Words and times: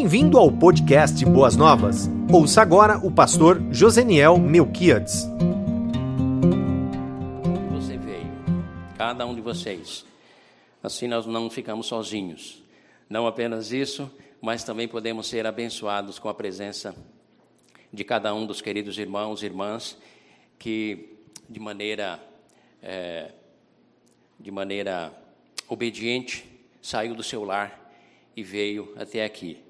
Bem-vindo 0.00 0.38
ao 0.38 0.48
podcast 0.52 1.24
Boas 1.24 1.56
Novas. 1.56 2.08
Ouça 2.32 2.62
agora 2.62 3.04
o 3.04 3.10
pastor 3.10 3.60
Joseniel 3.72 4.38
Melquiades. 4.38 5.26
Você 7.72 7.98
veio, 7.98 8.30
cada 8.96 9.26
um 9.26 9.34
de 9.34 9.40
vocês. 9.40 10.06
Assim 10.80 11.08
nós 11.08 11.26
não 11.26 11.50
ficamos 11.50 11.86
sozinhos. 11.86 12.62
Não 13.10 13.26
apenas 13.26 13.72
isso, 13.72 14.08
mas 14.40 14.62
também 14.62 14.86
podemos 14.86 15.26
ser 15.26 15.44
abençoados 15.44 16.16
com 16.20 16.28
a 16.28 16.34
presença 16.34 16.94
de 17.92 18.04
cada 18.04 18.32
um 18.32 18.46
dos 18.46 18.60
queridos 18.60 18.98
irmãos 18.98 19.42
e 19.42 19.46
irmãs 19.46 19.98
que, 20.60 21.18
de 21.50 21.58
maneira, 21.58 22.22
é, 22.80 23.32
de 24.38 24.52
maneira 24.52 25.12
obediente, 25.68 26.48
saiu 26.80 27.16
do 27.16 27.22
seu 27.24 27.42
lar 27.42 27.92
e 28.36 28.44
veio 28.44 28.92
até 28.96 29.24
aqui. 29.24 29.66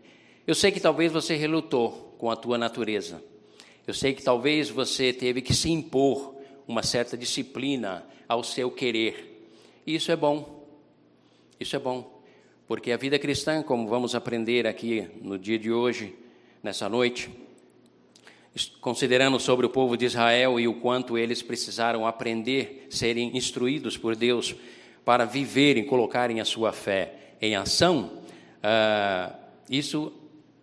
Eu 0.49 0.55
sei 0.55 0.73
que 0.73 0.81
talvez 0.81 1.13
você 1.13 1.37
relutou 1.37 2.17
com 2.17 2.31
a 2.31 2.35
tua 2.35 2.57
natureza. 2.57 3.23
Eu 3.87 3.93
sei 3.93 4.15
que 4.15 4.23
talvez 4.23 4.71
você 4.71 5.13
teve 5.13 5.43
que 5.43 5.53
se 5.53 5.71
impor 5.71 6.37
uma 6.67 6.83
certa 6.83 7.19
disciplina 7.19 8.03
ao 8.27 8.43
seu 8.43 8.71
querer. 8.71 9.47
E 9.87 9.95
isso 9.95 10.11
é 10.11 10.17
bom. 10.17 10.67
Isso 11.61 11.77
é 11.77 11.79
bom. 11.79 12.23
Porque 12.67 12.91
a 12.93 12.97
vida 12.97 13.19
cristã, 13.19 13.63
como 13.63 13.89
vamos 13.89 14.15
aprender 14.15 14.67
aqui 14.67 15.07
no 15.21 15.39
dia 15.39 15.59
de 15.59 15.71
hoje, 15.71 16.17
nessa 16.63 16.89
noite, 16.89 17.29
considerando 18.81 19.39
sobre 19.39 19.67
o 19.67 19.71
povo 19.71 19.99
de 19.99 20.07
Israel 20.07 20.59
e 20.59 20.67
o 20.67 20.81
quanto 20.81 21.19
eles 21.19 21.43
precisaram 21.43 22.07
aprender, 22.07 22.87
serem 22.89 23.37
instruídos 23.37 23.99
por 23.99 24.17
Deus 24.17 24.57
para 25.05 25.27
viverem, 25.27 25.85
colocarem 25.85 26.41
a 26.41 26.45
sua 26.47 26.73
fé 26.73 27.35
em 27.39 27.55
ação, 27.55 28.23
uh, 28.65 29.37
isso 29.69 30.18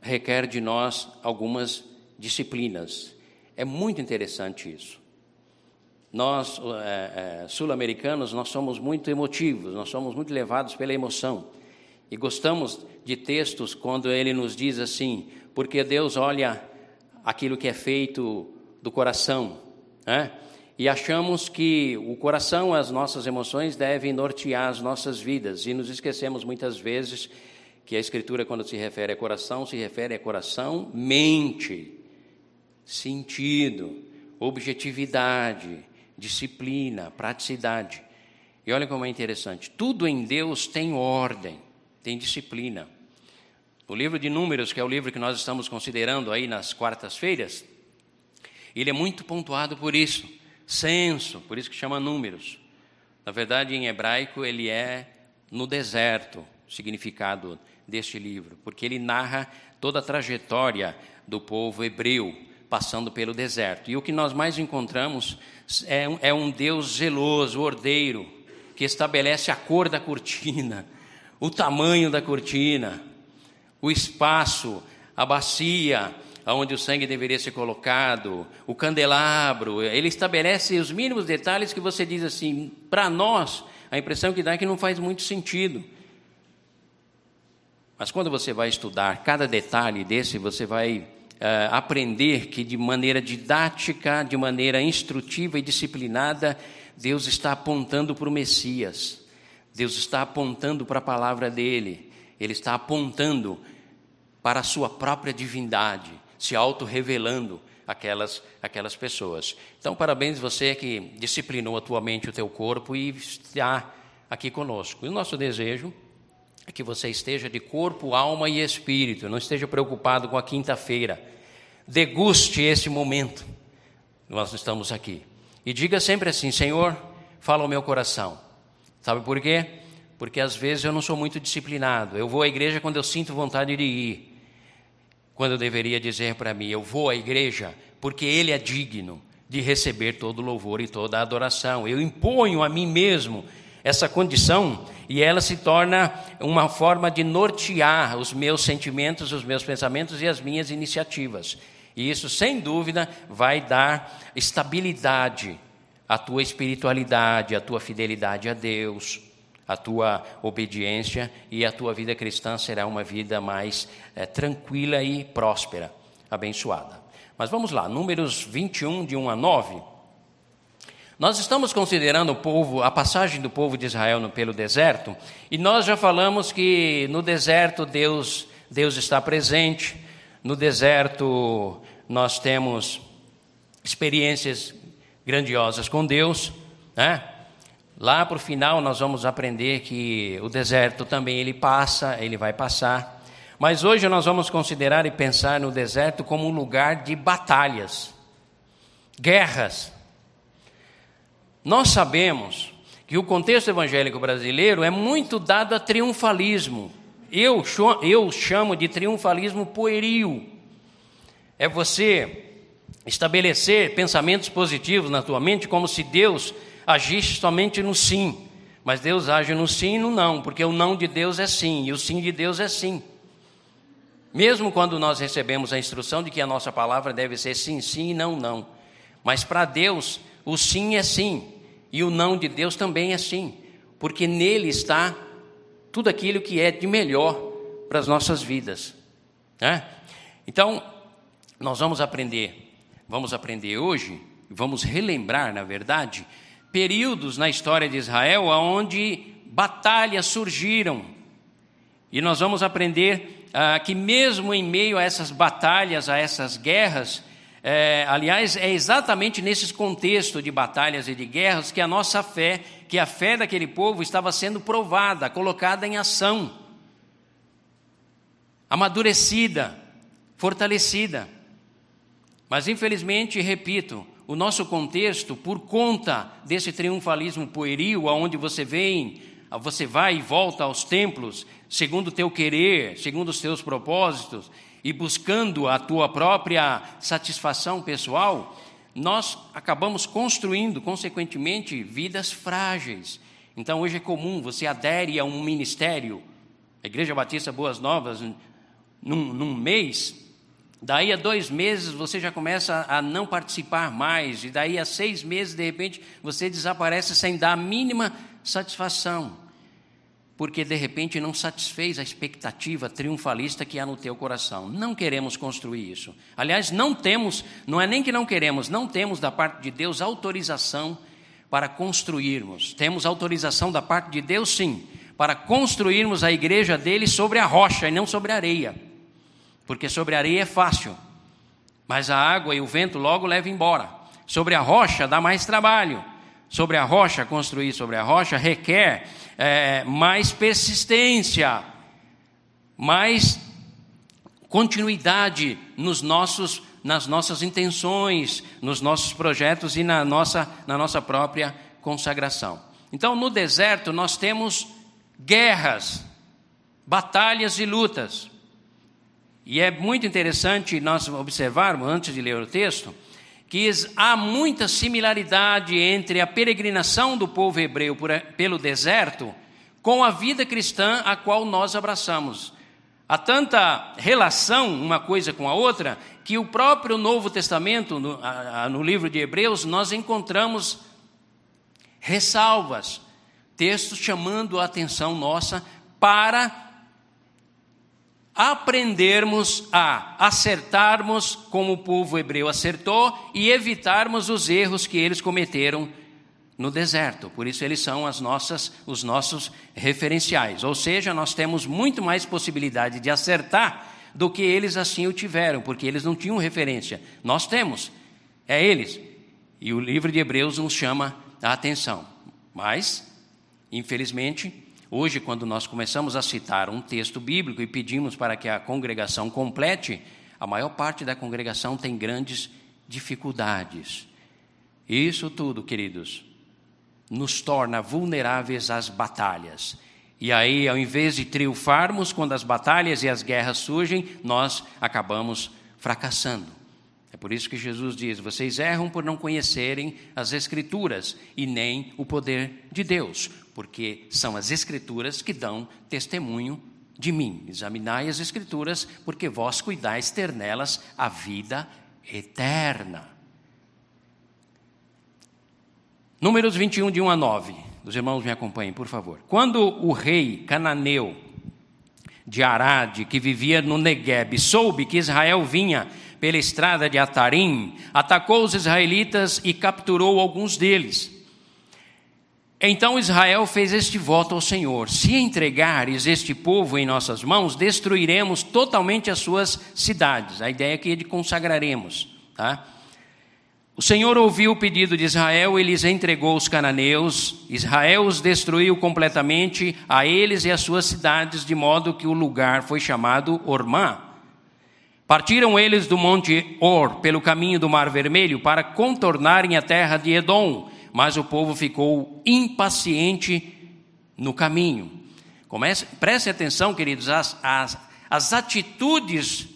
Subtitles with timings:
[0.05, 1.83] requer de nós algumas
[2.17, 3.15] disciplinas.
[3.57, 5.01] É muito interessante isso.
[6.13, 11.47] Nós, é, é, sul-americanos, nós somos muito emotivos, nós somos muito levados pela emoção.
[12.09, 16.61] E gostamos de textos quando ele nos diz assim, porque Deus olha
[17.23, 18.53] aquilo que é feito
[18.83, 19.59] do coração,
[20.05, 20.31] né?
[20.77, 25.89] E achamos que o coração, as nossas emoções devem nortear as nossas vidas e nos
[25.89, 27.29] esquecemos muitas vezes
[27.85, 31.93] que a Escritura, quando se refere a coração, se refere a coração, mente,
[32.83, 34.03] sentido,
[34.39, 35.85] objetividade,
[36.17, 38.01] disciplina, praticidade.
[38.65, 41.59] E olha como é interessante: tudo em Deus tem ordem,
[42.01, 42.89] tem disciplina.
[43.87, 47.63] O livro de Números, que é o livro que nós estamos considerando aí nas quartas-feiras,
[48.75, 50.27] ele é muito pontuado por isso.
[50.65, 52.57] Senso, por isso que chama Números.
[53.23, 55.07] Na verdade, em hebraico, ele é
[55.51, 60.95] no deserto, significado deste livro, porque ele narra toda a trajetória
[61.27, 62.35] do povo hebreu
[62.69, 63.89] passando pelo deserto.
[63.89, 65.37] E o que nós mais encontramos
[65.87, 68.27] é um, é um Deus zeloso, ordeiro,
[68.75, 70.85] que estabelece a cor da cortina,
[71.39, 73.01] o tamanho da cortina,
[73.81, 74.83] o espaço,
[75.15, 76.13] a bacia,
[76.45, 79.81] onde o sangue deveria ser colocado, o candelabro.
[79.81, 84.53] Ele estabelece os mínimos detalhes que você diz assim, para nós, a impressão que dá
[84.53, 85.83] é que não faz muito sentido.
[87.97, 93.21] Mas quando você vai estudar cada detalhe desse, você vai uh, aprender que de maneira
[93.21, 96.57] didática, de maneira instrutiva e disciplinada,
[96.97, 99.23] Deus está apontando para o Messias.
[99.73, 102.11] Deus está apontando para a palavra dele.
[102.37, 103.59] Ele está apontando
[104.41, 109.55] para a sua própria divindade, se auto-revelando aquelas, aquelas pessoas.
[109.79, 113.93] Então, parabéns você que disciplinou a tua mente o teu corpo e está
[114.29, 115.05] aqui conosco.
[115.05, 115.93] E o nosso desejo
[116.71, 121.21] que você esteja de corpo, alma e espírito, não esteja preocupado com a quinta-feira.
[121.87, 123.45] Deguste esse momento.
[124.27, 125.21] Nós estamos aqui.
[125.65, 126.97] E diga sempre assim: Senhor,
[127.39, 128.39] fala ao meu coração.
[129.01, 129.65] Sabe por quê?
[130.17, 132.17] Porque às vezes eu não sou muito disciplinado.
[132.17, 134.39] Eu vou à igreja quando eu sinto vontade de ir.
[135.35, 139.61] Quando eu deveria dizer para mim, eu vou à igreja porque Ele é digno de
[139.61, 141.87] receber todo o louvor e toda adoração.
[141.87, 143.45] Eu imponho a mim mesmo
[143.85, 149.63] essa condição e ela se torna uma forma de nortear os meus sentimentos, os meus
[149.63, 151.55] pensamentos e as minhas iniciativas.
[151.95, 155.59] E isso, sem dúvida, vai dar estabilidade
[156.09, 159.21] à tua espiritualidade, à tua fidelidade a Deus,
[159.67, 165.23] à tua obediência e a tua vida cristã será uma vida mais é, tranquila e
[165.23, 165.93] próspera,
[166.29, 166.99] abençoada.
[167.37, 169.94] Mas vamos lá, Números 21, de 1 a 9.
[171.17, 175.15] Nós estamos considerando o povo, a passagem do povo de Israel pelo deserto,
[175.49, 179.95] e nós já falamos que no deserto Deus, Deus está presente,
[180.43, 182.99] no deserto nós temos
[183.81, 184.75] experiências
[185.25, 186.51] grandiosas com Deus,
[186.97, 187.23] né?
[187.97, 192.51] Lá para o final nós vamos aprender que o deserto também ele passa, ele vai
[192.51, 193.23] passar.
[193.57, 198.13] Mas hoje nós vamos considerar e pensar no deserto como um lugar de batalhas,
[199.17, 199.94] guerras,
[201.65, 202.71] nós sabemos
[203.07, 206.91] que o contexto evangélico brasileiro é muito dado a triunfalismo.
[207.31, 207.63] Eu,
[208.03, 210.47] eu chamo de triunfalismo pueril.
[211.57, 212.43] É você
[213.03, 216.53] estabelecer pensamentos positivos na tua mente como se Deus
[216.85, 218.47] agisse somente no sim.
[218.83, 221.85] Mas Deus age no sim e no não, porque o não de Deus é sim
[221.85, 223.01] e o sim de Deus é sim.
[224.31, 228.11] Mesmo quando nós recebemos a instrução de que a nossa palavra deve ser sim, sim
[228.11, 228.67] e não, não.
[229.23, 231.54] Mas para Deus, o sim é sim
[231.95, 233.57] e o não de Deus também é assim,
[233.97, 235.15] porque nele está
[235.93, 237.35] tudo aquilo que é de melhor
[237.87, 238.93] para as nossas vidas.
[239.61, 239.81] Né?
[240.45, 240.83] Então,
[241.57, 242.73] nós vamos aprender,
[243.07, 246.27] vamos aprender hoje, vamos relembrar, na verdade,
[246.69, 251.05] períodos na história de Israel onde batalhas surgiram.
[252.11, 257.23] E nós vamos aprender ah, que, mesmo em meio a essas batalhas, a essas guerras,
[257.67, 262.61] é, aliás, é exatamente nesses contextos de batalhas e de guerras que a nossa fé,
[262.87, 266.53] que a fé daquele povo estava sendo provada, colocada em ação,
[268.69, 269.75] amadurecida,
[270.37, 271.27] fortalecida.
[272.47, 279.23] Mas, infelizmente, repito, o nosso contexto, por conta desse triunfalismo pueril, aonde você vem,
[279.59, 284.51] você vai e volta aos templos, segundo o teu querer, segundo os teus propósitos,
[284.85, 288.55] e buscando a tua própria satisfação pessoal,
[288.93, 293.19] nós acabamos construindo, consequentemente, vidas frágeis.
[293.57, 296.21] Então, hoje é comum você adere a um ministério,
[296.83, 298.21] a Igreja Batista Boas Novas,
[299.01, 300.13] num, num mês,
[300.79, 305.23] daí a dois meses você já começa a não participar mais, e daí a seis
[305.23, 309.44] meses, de repente, você desaparece sem dar a mínima satisfação
[310.37, 314.67] porque de repente não satisfez a expectativa triunfalista que há no teu coração.
[314.67, 316.13] Não queremos construir isso.
[316.35, 320.01] Aliás, não temos, não é nem que não queremos, não temos da parte de Deus
[320.01, 320.97] autorização
[321.49, 322.73] para construirmos.
[322.73, 324.85] Temos autorização da parte de Deus, sim,
[325.17, 328.75] para construirmos a igreja dele sobre a rocha e não sobre a areia.
[329.65, 330.97] Porque sobre a areia é fácil,
[331.87, 333.89] mas a água e o vento logo levam embora.
[334.27, 336.03] Sobre a rocha dá mais trabalho.
[336.49, 339.07] Sobre a rocha, construir sobre a rocha requer
[339.37, 341.63] é, mais persistência,
[342.77, 343.39] mais
[344.47, 351.53] continuidade nos nossos, nas nossas intenções, nos nossos projetos e na nossa, na nossa própria
[351.81, 352.61] consagração.
[352.91, 354.67] Então, no deserto, nós temos
[355.19, 356.05] guerras,
[356.87, 358.29] batalhas e lutas.
[359.45, 362.95] E é muito interessante nós observarmos, antes de ler o texto,
[363.55, 369.33] que há muita similaridade entre a peregrinação do povo hebreu por, pelo deserto
[369.81, 372.51] com a vida cristã a qual nós abraçamos.
[373.07, 378.19] Há tanta relação uma coisa com a outra que o próprio Novo Testamento, no,
[378.69, 380.79] no livro de Hebreus, nós encontramos
[382.01, 382.99] ressalvas,
[383.55, 385.65] textos chamando a atenção nossa
[385.97, 386.64] para
[388.35, 395.87] aprendermos a acertarmos como o povo hebreu acertou e evitarmos os erros que eles cometeram
[396.57, 397.29] no deserto.
[397.29, 400.65] Por isso eles são as nossas, os nossos referenciais.
[400.65, 405.61] Ou seja, nós temos muito mais possibilidade de acertar do que eles assim o tiveram,
[405.61, 407.01] porque eles não tinham referência.
[407.23, 407.91] Nós temos.
[408.47, 408.99] É eles.
[409.59, 412.05] E o livro de Hebreus nos chama a atenção.
[412.53, 413.11] Mas,
[413.71, 418.59] infelizmente, Hoje, quando nós começamos a citar um texto bíblico e pedimos para que a
[418.59, 420.01] congregação complete,
[420.39, 422.49] a maior parte da congregação tem grandes
[422.87, 424.07] dificuldades.
[424.87, 426.23] Isso tudo, queridos,
[427.09, 429.77] nos torna vulneráveis às batalhas.
[430.21, 435.51] E aí, ao invés de triunfarmos quando as batalhas e as guerras surgem, nós acabamos
[435.77, 436.64] fracassando.
[437.15, 441.93] É por isso que Jesus diz: vocês erram por não conhecerem as Escrituras e nem
[441.95, 446.61] o poder de Deus, porque são as Escrituras que dão testemunho
[446.99, 447.45] de mim.
[447.47, 451.65] Examinai as Escrituras, porque vós cuidais ter nelas a vida
[452.13, 453.07] eterna.
[456.19, 457.55] Números 21, de 1 a 9.
[457.85, 459.21] Os irmãos me acompanhem, por favor.
[459.29, 461.15] Quando o rei cananeu
[462.27, 465.87] de Arade, que vivia no Negueb, soube que Israel vinha
[466.19, 471.15] pela estrada de Atarim, atacou os israelitas e capturou alguns deles.
[472.59, 478.43] Então Israel fez este voto ao Senhor: Se entregares este povo em nossas mãos, destruiremos
[478.43, 480.41] totalmente as suas cidades.
[480.41, 482.07] A ideia é de consagraremos.
[482.35, 482.65] Tá?
[483.77, 487.45] O Senhor ouviu o pedido de Israel e lhes entregou os cananeus.
[487.49, 492.63] Israel os destruiu completamente, a eles e as suas cidades, de modo que o lugar
[492.63, 494.04] foi chamado Ormá.
[495.07, 500.11] Partiram eles do monte Or pelo caminho do Mar Vermelho para contornarem a terra de
[500.11, 503.53] Edom, mas o povo ficou impaciente
[504.17, 505.03] no caminho.
[505.47, 507.37] Comece, preste atenção, queridos, as,
[508.09, 509.47] as atitudes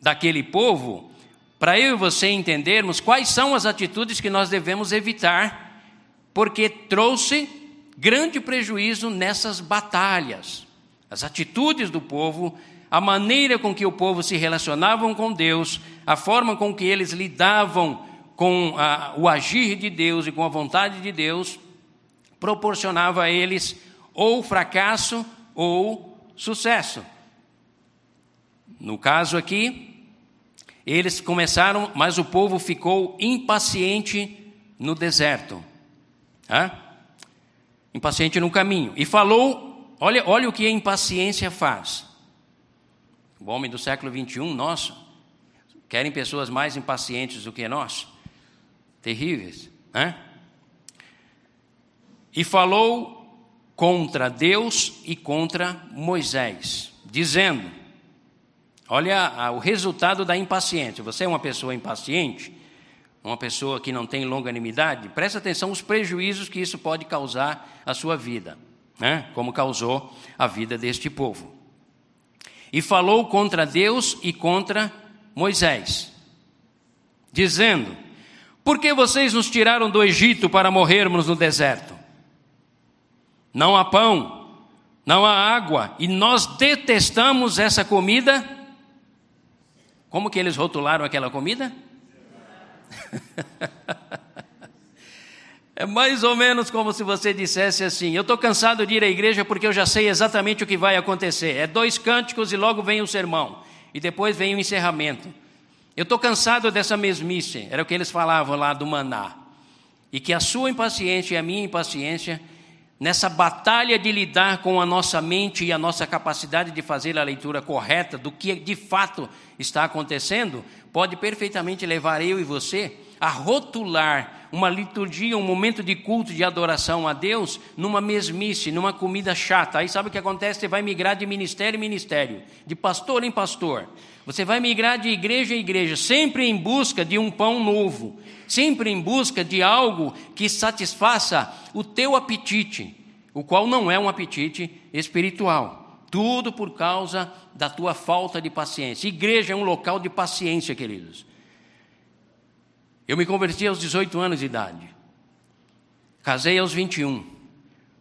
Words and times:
daquele 0.00 0.42
povo, 0.42 1.10
para 1.58 1.78
eu 1.78 1.94
e 1.94 1.98
você 1.98 2.28
entendermos 2.28 3.00
quais 3.00 3.28
são 3.28 3.54
as 3.54 3.66
atitudes 3.66 4.20
que 4.20 4.30
nós 4.30 4.48
devemos 4.48 4.92
evitar, 4.92 5.82
porque 6.32 6.68
trouxe 6.68 7.48
grande 7.96 8.38
prejuízo 8.38 9.10
nessas 9.10 9.60
batalhas. 9.60 10.66
As 11.10 11.24
atitudes 11.24 11.90
do 11.90 12.00
povo 12.00 12.56
a 12.90 13.00
maneira 13.00 13.58
com 13.58 13.74
que 13.74 13.84
o 13.84 13.92
povo 13.92 14.22
se 14.22 14.36
relacionavam 14.36 15.14
com 15.14 15.32
Deus, 15.32 15.80
a 16.06 16.16
forma 16.16 16.56
com 16.56 16.74
que 16.74 16.84
eles 16.84 17.12
lidavam 17.12 18.06
com 18.34 18.74
a, 18.78 19.14
o 19.16 19.28
agir 19.28 19.76
de 19.76 19.90
Deus 19.90 20.26
e 20.26 20.32
com 20.32 20.44
a 20.44 20.48
vontade 20.48 21.00
de 21.00 21.12
Deus, 21.12 21.58
proporcionava 22.40 23.24
a 23.24 23.30
eles 23.30 23.76
ou 24.14 24.42
fracasso 24.42 25.26
ou 25.54 26.18
sucesso. 26.36 27.04
No 28.80 28.96
caso 28.96 29.36
aqui, 29.36 30.06
eles 30.86 31.20
começaram, 31.20 31.90
mas 31.94 32.16
o 32.16 32.24
povo 32.24 32.58
ficou 32.58 33.16
impaciente 33.20 34.54
no 34.78 34.94
deserto. 34.94 35.62
Hã? 36.48 36.70
Impaciente 37.92 38.40
no 38.40 38.50
caminho. 38.50 38.92
E 38.96 39.04
falou, 39.04 39.94
olha, 40.00 40.22
olha 40.26 40.48
o 40.48 40.52
que 40.52 40.66
a 40.66 40.70
impaciência 40.70 41.50
faz. 41.50 42.07
O 43.40 43.50
homem 43.50 43.70
do 43.70 43.78
século 43.78 44.10
21, 44.10 44.52
nosso, 44.52 44.96
querem 45.88 46.10
pessoas 46.10 46.50
mais 46.50 46.76
impacientes 46.76 47.44
do 47.44 47.52
que 47.52 47.68
nós? 47.68 48.08
Terríveis. 49.00 49.70
Hã? 49.94 50.14
E 52.34 52.42
falou 52.42 53.18
contra 53.76 54.28
Deus 54.28 55.00
e 55.04 55.14
contra 55.14 55.74
Moisés, 55.92 56.92
dizendo: 57.04 57.70
Olha 58.88 59.52
o 59.52 59.58
resultado 59.58 60.24
da 60.24 60.36
impaciência. 60.36 61.04
Você 61.04 61.24
é 61.24 61.28
uma 61.28 61.38
pessoa 61.38 61.74
impaciente, 61.74 62.52
uma 63.22 63.36
pessoa 63.36 63.80
que 63.80 63.92
não 63.92 64.06
tem 64.06 64.24
longanimidade, 64.24 65.08
presta 65.10 65.38
atenção 65.38 65.68
nos 65.68 65.80
prejuízos 65.82 66.48
que 66.48 66.60
isso 66.60 66.78
pode 66.78 67.04
causar 67.04 67.82
à 67.86 67.94
sua 67.94 68.16
vida, 68.16 68.58
né? 68.98 69.30
como 69.34 69.52
causou 69.52 70.12
a 70.38 70.46
vida 70.46 70.76
deste 70.76 71.08
povo. 71.08 71.57
E 72.72 72.82
falou 72.82 73.26
contra 73.26 73.64
Deus 73.64 74.18
e 74.22 74.32
contra 74.32 74.92
Moisés, 75.34 76.12
dizendo: 77.32 77.96
Por 78.62 78.78
que 78.78 78.92
vocês 78.92 79.32
nos 79.32 79.50
tiraram 79.50 79.90
do 79.90 80.02
Egito 80.02 80.50
para 80.50 80.70
morrermos 80.70 81.26
no 81.26 81.36
deserto? 81.36 81.96
Não 83.54 83.76
há 83.76 83.84
pão, 83.84 84.58
não 85.06 85.24
há 85.24 85.32
água, 85.32 85.94
e 85.98 86.06
nós 86.06 86.46
detestamos 86.58 87.58
essa 87.58 87.84
comida 87.84 88.58
como 90.10 90.30
que 90.30 90.38
eles 90.38 90.56
rotularam 90.56 91.04
aquela 91.04 91.30
comida? 91.30 91.72
é 95.80 95.86
mais 95.86 96.24
ou 96.24 96.34
menos 96.34 96.72
como 96.72 96.92
se 96.92 97.04
você 97.04 97.32
dissesse 97.32 97.84
assim: 97.84 98.10
Eu 98.10 98.22
estou 98.22 98.36
cansado 98.36 98.84
de 98.84 98.94
ir 98.94 99.04
à 99.04 99.06
igreja 99.06 99.44
porque 99.44 99.64
eu 99.64 99.72
já 99.72 99.86
sei 99.86 100.08
exatamente 100.08 100.64
o 100.64 100.66
que 100.66 100.76
vai 100.76 100.96
acontecer. 100.96 101.54
É 101.54 101.68
dois 101.68 101.96
cânticos 101.96 102.52
e 102.52 102.56
logo 102.56 102.82
vem 102.82 103.00
o 103.00 103.06
sermão, 103.06 103.60
e 103.94 104.00
depois 104.00 104.36
vem 104.36 104.56
o 104.56 104.58
encerramento. 104.58 105.32
Eu 105.96 106.02
estou 106.02 106.18
cansado 106.18 106.72
dessa 106.72 106.96
mesmice, 106.96 107.68
era 107.70 107.80
o 107.80 107.86
que 107.86 107.94
eles 107.94 108.10
falavam 108.10 108.56
lá 108.56 108.72
do 108.72 108.84
maná. 108.84 109.36
E 110.12 110.18
que 110.18 110.32
a 110.32 110.40
sua 110.40 110.68
impaciência 110.68 111.34
e 111.34 111.36
a 111.36 111.44
minha 111.44 111.62
impaciência 111.62 112.40
nessa 112.98 113.28
batalha 113.28 113.96
de 114.00 114.10
lidar 114.10 114.58
com 114.58 114.80
a 114.80 114.86
nossa 114.86 115.22
mente 115.22 115.64
e 115.64 115.72
a 115.72 115.78
nossa 115.78 116.04
capacidade 116.08 116.72
de 116.72 116.82
fazer 116.82 117.16
a 117.16 117.22
leitura 117.22 117.62
correta 117.62 118.18
do 118.18 118.32
que 118.32 118.56
de 118.56 118.74
fato 118.74 119.28
está 119.56 119.84
acontecendo, 119.84 120.64
pode 120.92 121.14
perfeitamente 121.14 121.86
levar 121.86 122.20
eu 122.20 122.40
e 122.40 122.42
você 122.42 122.96
a 123.20 123.28
rotular 123.28 124.37
uma 124.50 124.68
liturgia, 124.68 125.36
um 125.36 125.42
momento 125.42 125.82
de 125.82 125.94
culto, 125.94 126.32
de 126.32 126.42
adoração 126.42 127.06
a 127.06 127.12
Deus, 127.12 127.60
numa 127.76 128.00
mesmice, 128.00 128.72
numa 128.72 128.92
comida 128.92 129.34
chata. 129.34 129.78
Aí 129.78 129.88
sabe 129.88 130.08
o 130.08 130.12
que 130.12 130.18
acontece? 130.18 130.60
Você 130.60 130.68
vai 130.68 130.82
migrar 130.82 131.16
de 131.16 131.26
ministério 131.26 131.76
em 131.76 131.80
ministério, 131.80 132.42
de 132.66 132.74
pastor 132.74 133.24
em 133.24 133.30
pastor. 133.30 133.88
Você 134.24 134.44
vai 134.44 134.60
migrar 134.60 134.98
de 134.98 135.08
igreja 135.08 135.54
em 135.54 135.60
igreja, 135.60 135.96
sempre 135.96 136.46
em 136.46 136.56
busca 136.56 137.04
de 137.04 137.18
um 137.18 137.30
pão 137.30 137.62
novo, 137.62 138.18
sempre 138.46 138.90
em 138.90 139.00
busca 139.00 139.42
de 139.42 139.62
algo 139.62 140.12
que 140.34 140.48
satisfaça 140.48 141.52
o 141.72 141.82
teu 141.82 142.14
apetite, 142.14 142.94
o 143.32 143.42
qual 143.42 143.66
não 143.66 143.90
é 143.90 143.98
um 143.98 144.08
apetite 144.08 144.70
espiritual. 144.92 145.98
Tudo 146.10 146.52
por 146.52 146.70
causa 146.70 147.32
da 147.54 147.68
tua 147.68 147.92
falta 147.92 148.40
de 148.40 148.48
paciência. 148.48 149.08
Igreja 149.08 149.52
é 149.52 149.56
um 149.56 149.64
local 149.64 149.98
de 149.98 150.08
paciência, 150.08 150.74
queridos. 150.74 151.26
Eu 153.08 153.16
me 153.16 153.24
converti 153.24 153.66
aos 153.66 153.80
18 153.80 154.20
anos 154.20 154.38
de 154.40 154.44
idade. 154.44 154.94
Casei 156.22 156.58
aos 156.58 156.74
21. 156.74 157.24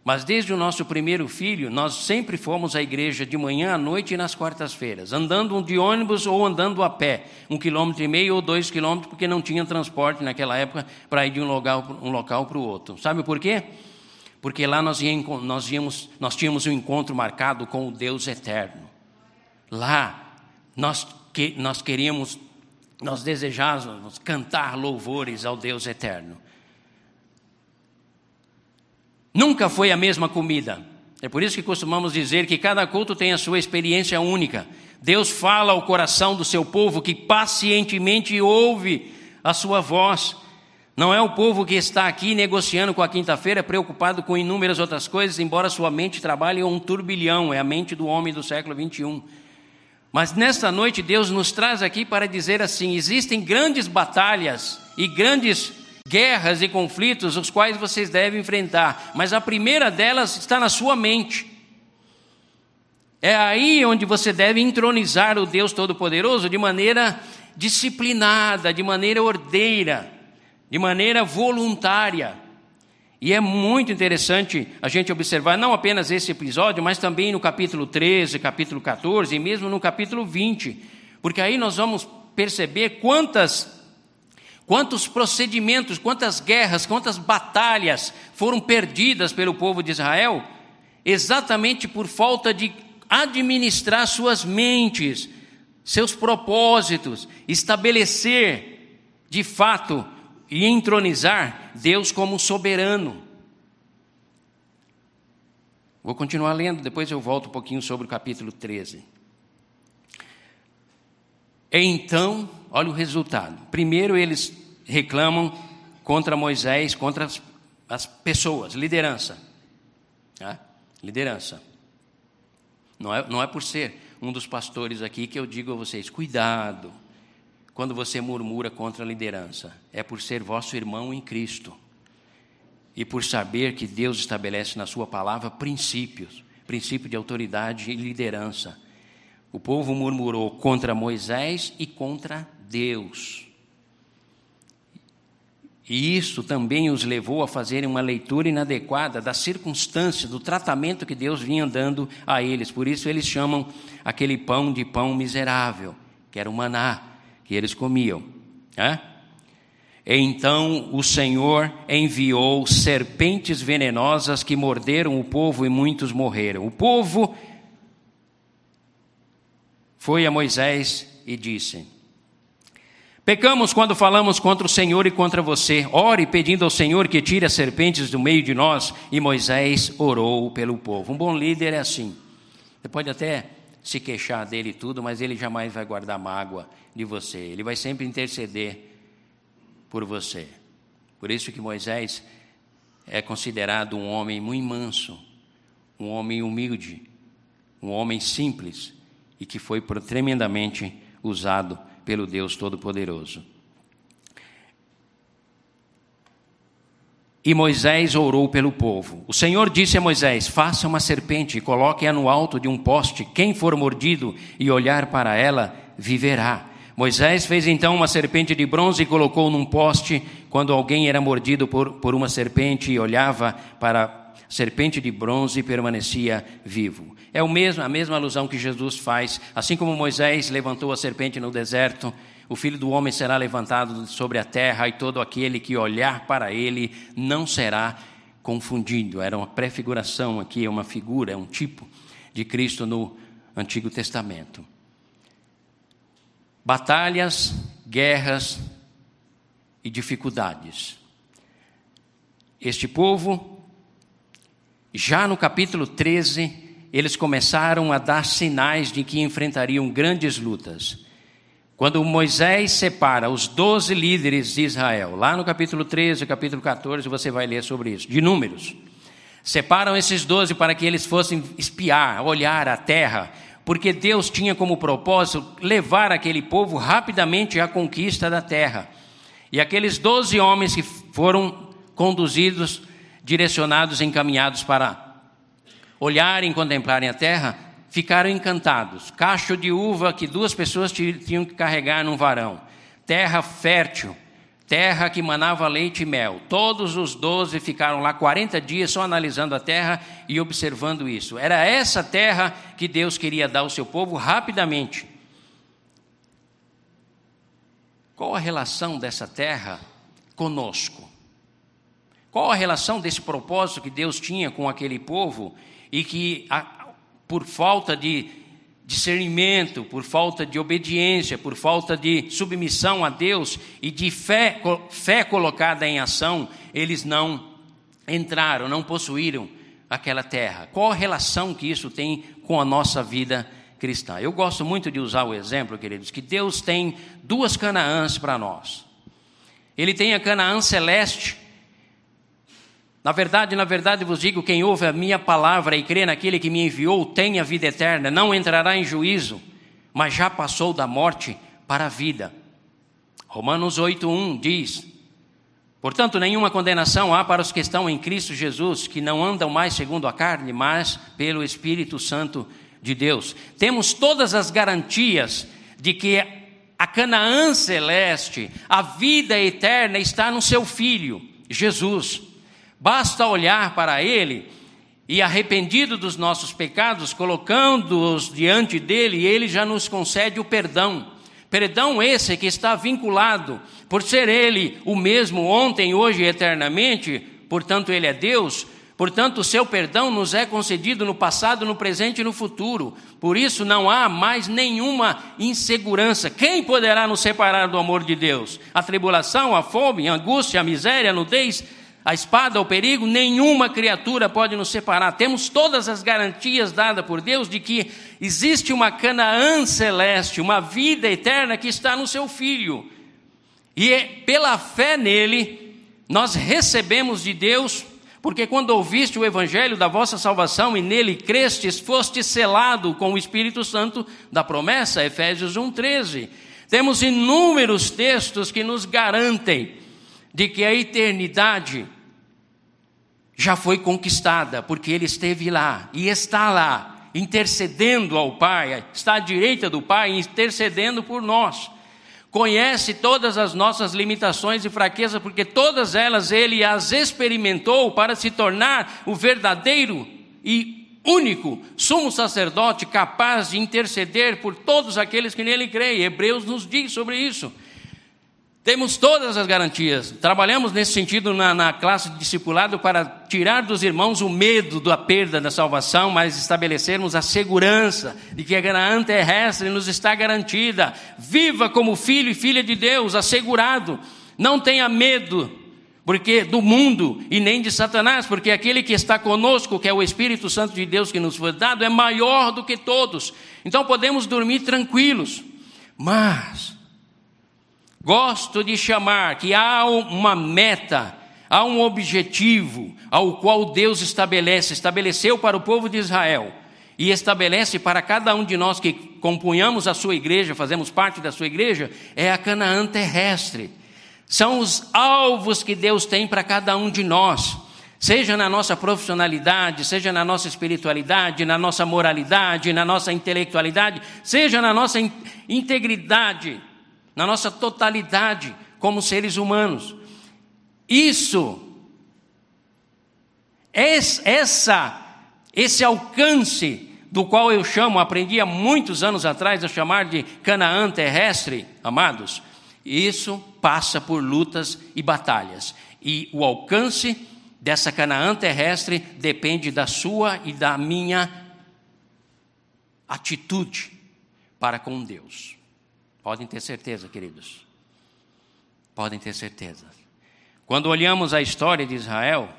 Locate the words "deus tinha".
273.93-274.55, 313.89-314.51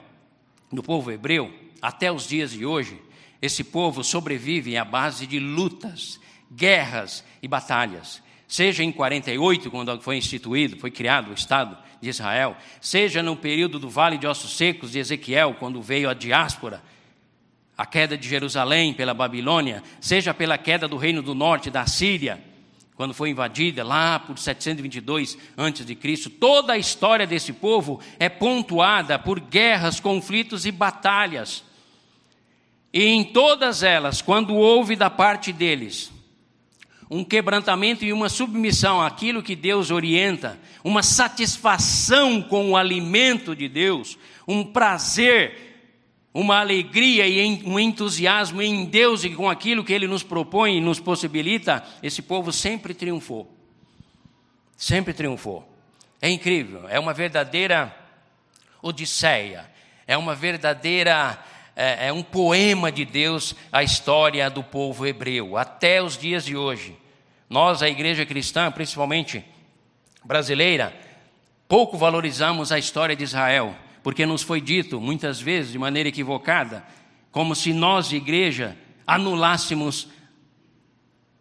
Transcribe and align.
do 0.72 0.82
povo 0.82 1.12
hebreu, 1.12 1.52
até 1.82 2.10
os 2.10 2.26
dias 2.26 2.52
de 2.52 2.64
hoje, 2.64 2.98
esse 3.42 3.62
povo 3.62 4.02
sobrevive 4.02 4.74
à 4.78 4.86
base 4.86 5.26
de 5.26 5.38
lutas, 5.38 6.18
guerras 6.50 7.22
e 7.42 7.46
batalhas. 7.46 8.22
Seja 8.46 8.82
em 8.82 8.90
48, 8.90 9.70
quando 9.70 10.00
foi 10.00 10.16
instituído, 10.16 10.78
foi 10.78 10.90
criado 10.90 11.30
o 11.30 11.34
Estado 11.34 11.76
de 12.00 12.08
Israel, 12.08 12.56
seja 12.80 13.22
no 13.22 13.36
período 13.36 13.78
do 13.78 13.90
Vale 13.90 14.16
de 14.16 14.26
Ossos 14.26 14.56
Secos 14.56 14.92
de 14.92 14.98
Ezequiel, 14.98 15.56
quando 15.58 15.82
veio 15.82 16.08
a 16.08 16.14
diáspora, 16.14 16.82
a 17.76 17.84
queda 17.84 18.16
de 18.16 18.26
Jerusalém 18.26 18.94
pela 18.94 19.12
Babilônia, 19.12 19.82
seja 20.00 20.32
pela 20.32 20.56
queda 20.56 20.88
do 20.88 20.96
reino 20.96 21.20
do 21.20 21.34
norte 21.34 21.68
da 21.68 21.86
Síria, 21.86 22.42
quando 22.98 23.14
foi 23.14 23.30
invadida 23.30 23.84
lá 23.84 24.18
por 24.18 24.36
722 24.36 25.38
a.C., 25.56 26.30
toda 26.30 26.72
a 26.72 26.78
história 26.78 27.28
desse 27.28 27.52
povo 27.52 28.00
é 28.18 28.28
pontuada 28.28 29.16
por 29.16 29.38
guerras, 29.38 30.00
conflitos 30.00 30.66
e 30.66 30.72
batalhas. 30.72 31.62
E 32.92 33.04
em 33.04 33.22
todas 33.22 33.84
elas, 33.84 34.20
quando 34.20 34.52
houve 34.56 34.96
da 34.96 35.08
parte 35.08 35.52
deles 35.52 36.10
um 37.08 37.22
quebrantamento 37.22 38.04
e 38.04 38.12
uma 38.12 38.28
submissão 38.28 39.00
àquilo 39.00 39.44
que 39.44 39.54
Deus 39.54 39.92
orienta, 39.92 40.58
uma 40.82 41.04
satisfação 41.04 42.42
com 42.42 42.72
o 42.72 42.76
alimento 42.76 43.54
de 43.54 43.68
Deus, 43.68 44.18
um 44.44 44.64
prazer 44.64 45.67
uma 46.38 46.60
alegria 46.60 47.26
e 47.26 47.64
um 47.64 47.80
entusiasmo 47.80 48.62
em 48.62 48.84
Deus 48.84 49.24
e 49.24 49.30
com 49.30 49.50
aquilo 49.50 49.82
que 49.82 49.92
Ele 49.92 50.06
nos 50.06 50.22
propõe 50.22 50.76
e 50.76 50.80
nos 50.80 51.00
possibilita, 51.00 51.84
esse 52.00 52.22
povo 52.22 52.52
sempre 52.52 52.94
triunfou. 52.94 53.52
Sempre 54.76 55.12
triunfou. 55.12 55.68
É 56.22 56.30
incrível, 56.30 56.88
é 56.88 56.96
uma 56.98 57.12
verdadeira 57.12 57.92
odisseia, 58.80 59.68
é 60.06 60.16
uma 60.16 60.32
verdadeira, 60.32 61.36
é, 61.74 62.06
é 62.06 62.12
um 62.12 62.22
poema 62.22 62.92
de 62.92 63.04
Deus 63.04 63.56
a 63.72 63.82
história 63.82 64.48
do 64.48 64.62
povo 64.62 65.04
hebreu, 65.04 65.56
até 65.56 66.00
os 66.00 66.16
dias 66.16 66.44
de 66.44 66.56
hoje. 66.56 66.96
Nós, 67.50 67.82
a 67.82 67.88
igreja 67.88 68.24
cristã, 68.24 68.70
principalmente 68.70 69.44
brasileira, 70.24 70.94
pouco 71.66 71.98
valorizamos 71.98 72.70
a 72.70 72.78
história 72.78 73.16
de 73.16 73.24
Israel 73.24 73.74
porque 74.02 74.26
nos 74.26 74.42
foi 74.42 74.60
dito 74.60 75.00
muitas 75.00 75.40
vezes 75.40 75.72
de 75.72 75.78
maneira 75.78 76.08
equivocada, 76.08 76.84
como 77.30 77.54
se 77.54 77.72
nós, 77.72 78.12
igreja, 78.12 78.76
anulássemos 79.06 80.08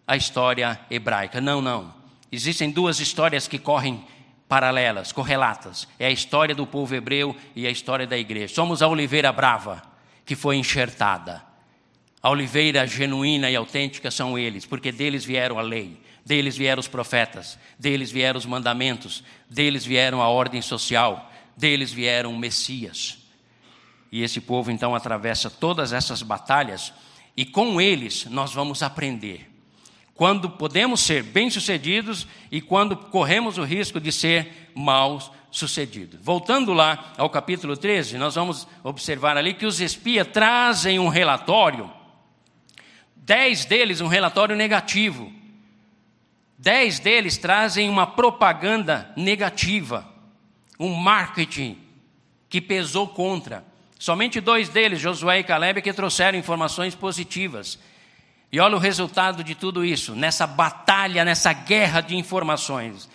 a 0.06 0.16
história 0.16 0.80
hebraica. 0.90 1.42
Não, 1.42 1.62
não. 1.62 1.94
Existem 2.32 2.72
duas 2.72 3.00
histórias 3.00 3.48
que 3.48 3.60
correm 3.60 4.06
paralelas, 4.48 5.12
correlatas. 5.12 5.88
É 6.00 6.08
a 6.08 6.12
história 6.12 6.56
do 6.56 6.66
povo 6.66 6.96
hebreu 6.96 7.36
e 7.56 7.68
a 7.68 7.72
história 7.72 8.08
da 8.08 8.18
igreja. 8.18 8.54
Somos 8.54 8.82
a 8.82 8.88
oliveira 8.88 9.32
brava 9.32 9.82
que 10.26 10.36
foi 10.36 10.56
enxertada. 10.56 11.44
A 12.22 12.30
oliveira 12.30 12.86
genuína 12.88 13.50
e 13.50 13.56
autêntica 13.56 14.10
são 14.12 14.38
eles, 14.38 14.66
porque 14.66 14.92
deles 14.92 15.24
vieram 15.24 15.60
a 15.60 15.62
lei, 15.62 16.02
deles 16.26 16.58
vieram 16.58 16.80
os 16.80 16.88
profetas, 16.88 17.58
deles 17.78 18.12
vieram 18.12 18.38
os 18.38 18.46
mandamentos, 18.46 19.24
deles 19.50 19.86
vieram 19.86 20.22
a 20.22 20.28
ordem 20.28 20.62
social, 20.62 21.32
deles 21.58 21.92
vieram 21.92 22.34
o 22.34 22.38
Messias. 22.38 23.18
E 24.12 24.24
esse 24.24 24.40
povo 24.40 24.72
então 24.72 24.96
atravessa 24.96 25.50
todas 25.50 25.92
essas 25.92 26.22
batalhas 26.22 26.94
e 27.36 27.44
com 27.44 27.82
eles 27.82 28.26
nós 28.26 28.54
vamos 28.54 28.82
aprender 28.84 29.58
quando 30.18 30.50
podemos 30.50 31.02
ser 31.02 31.22
bem-sucedidos 31.22 32.28
e 32.52 32.60
quando 32.60 32.98
corremos 32.98 33.60
o 33.60 33.64
risco 33.64 34.00
de 34.00 34.12
ser 34.12 34.72
mal 34.74 35.22
sucedidos. 35.52 36.20
Voltando 36.22 36.74
lá 36.74 37.14
ao 37.18 37.30
capítulo 37.30 37.78
13, 37.78 38.18
nós 38.18 38.34
vamos 38.34 38.68
observar 38.84 39.38
ali 39.38 39.54
que 39.54 39.66
os 39.66 39.80
espias 39.80 40.28
trazem 40.28 40.98
um 40.98 41.08
relatório, 41.08 41.92
dez 43.16 43.64
deles 43.64 44.02
um 44.02 44.08
relatório 44.08 44.56
negativo, 44.56 45.32
dez 46.58 47.00
deles 47.00 47.38
trazem 47.38 47.88
uma 47.88 48.08
propaganda 48.08 49.14
negativa 49.16 50.17
um 50.80 50.94
marketing 50.94 51.78
que 52.50 52.62
pesou 52.62 53.08
contra. 53.08 53.66
Somente 54.00 54.40
dois 54.40 54.70
deles, 54.70 55.00
Josué 55.00 55.40
e 55.40 55.44
Caleb, 55.44 55.82
que 55.82 55.94
trouxeram 55.94 56.38
informações 56.38 56.96
positivas. 56.96 57.80
E 58.52 58.60
olha 58.60 58.76
o 58.76 58.80
resultado 58.80 59.44
de 59.44 59.56
tudo 59.56 59.84
isso, 59.84 60.16
nessa 60.16 60.48
batalha, 60.48 61.26
nessa 61.26 61.52
guerra 61.52 62.02
de 62.02 62.16
informações. 62.16 63.10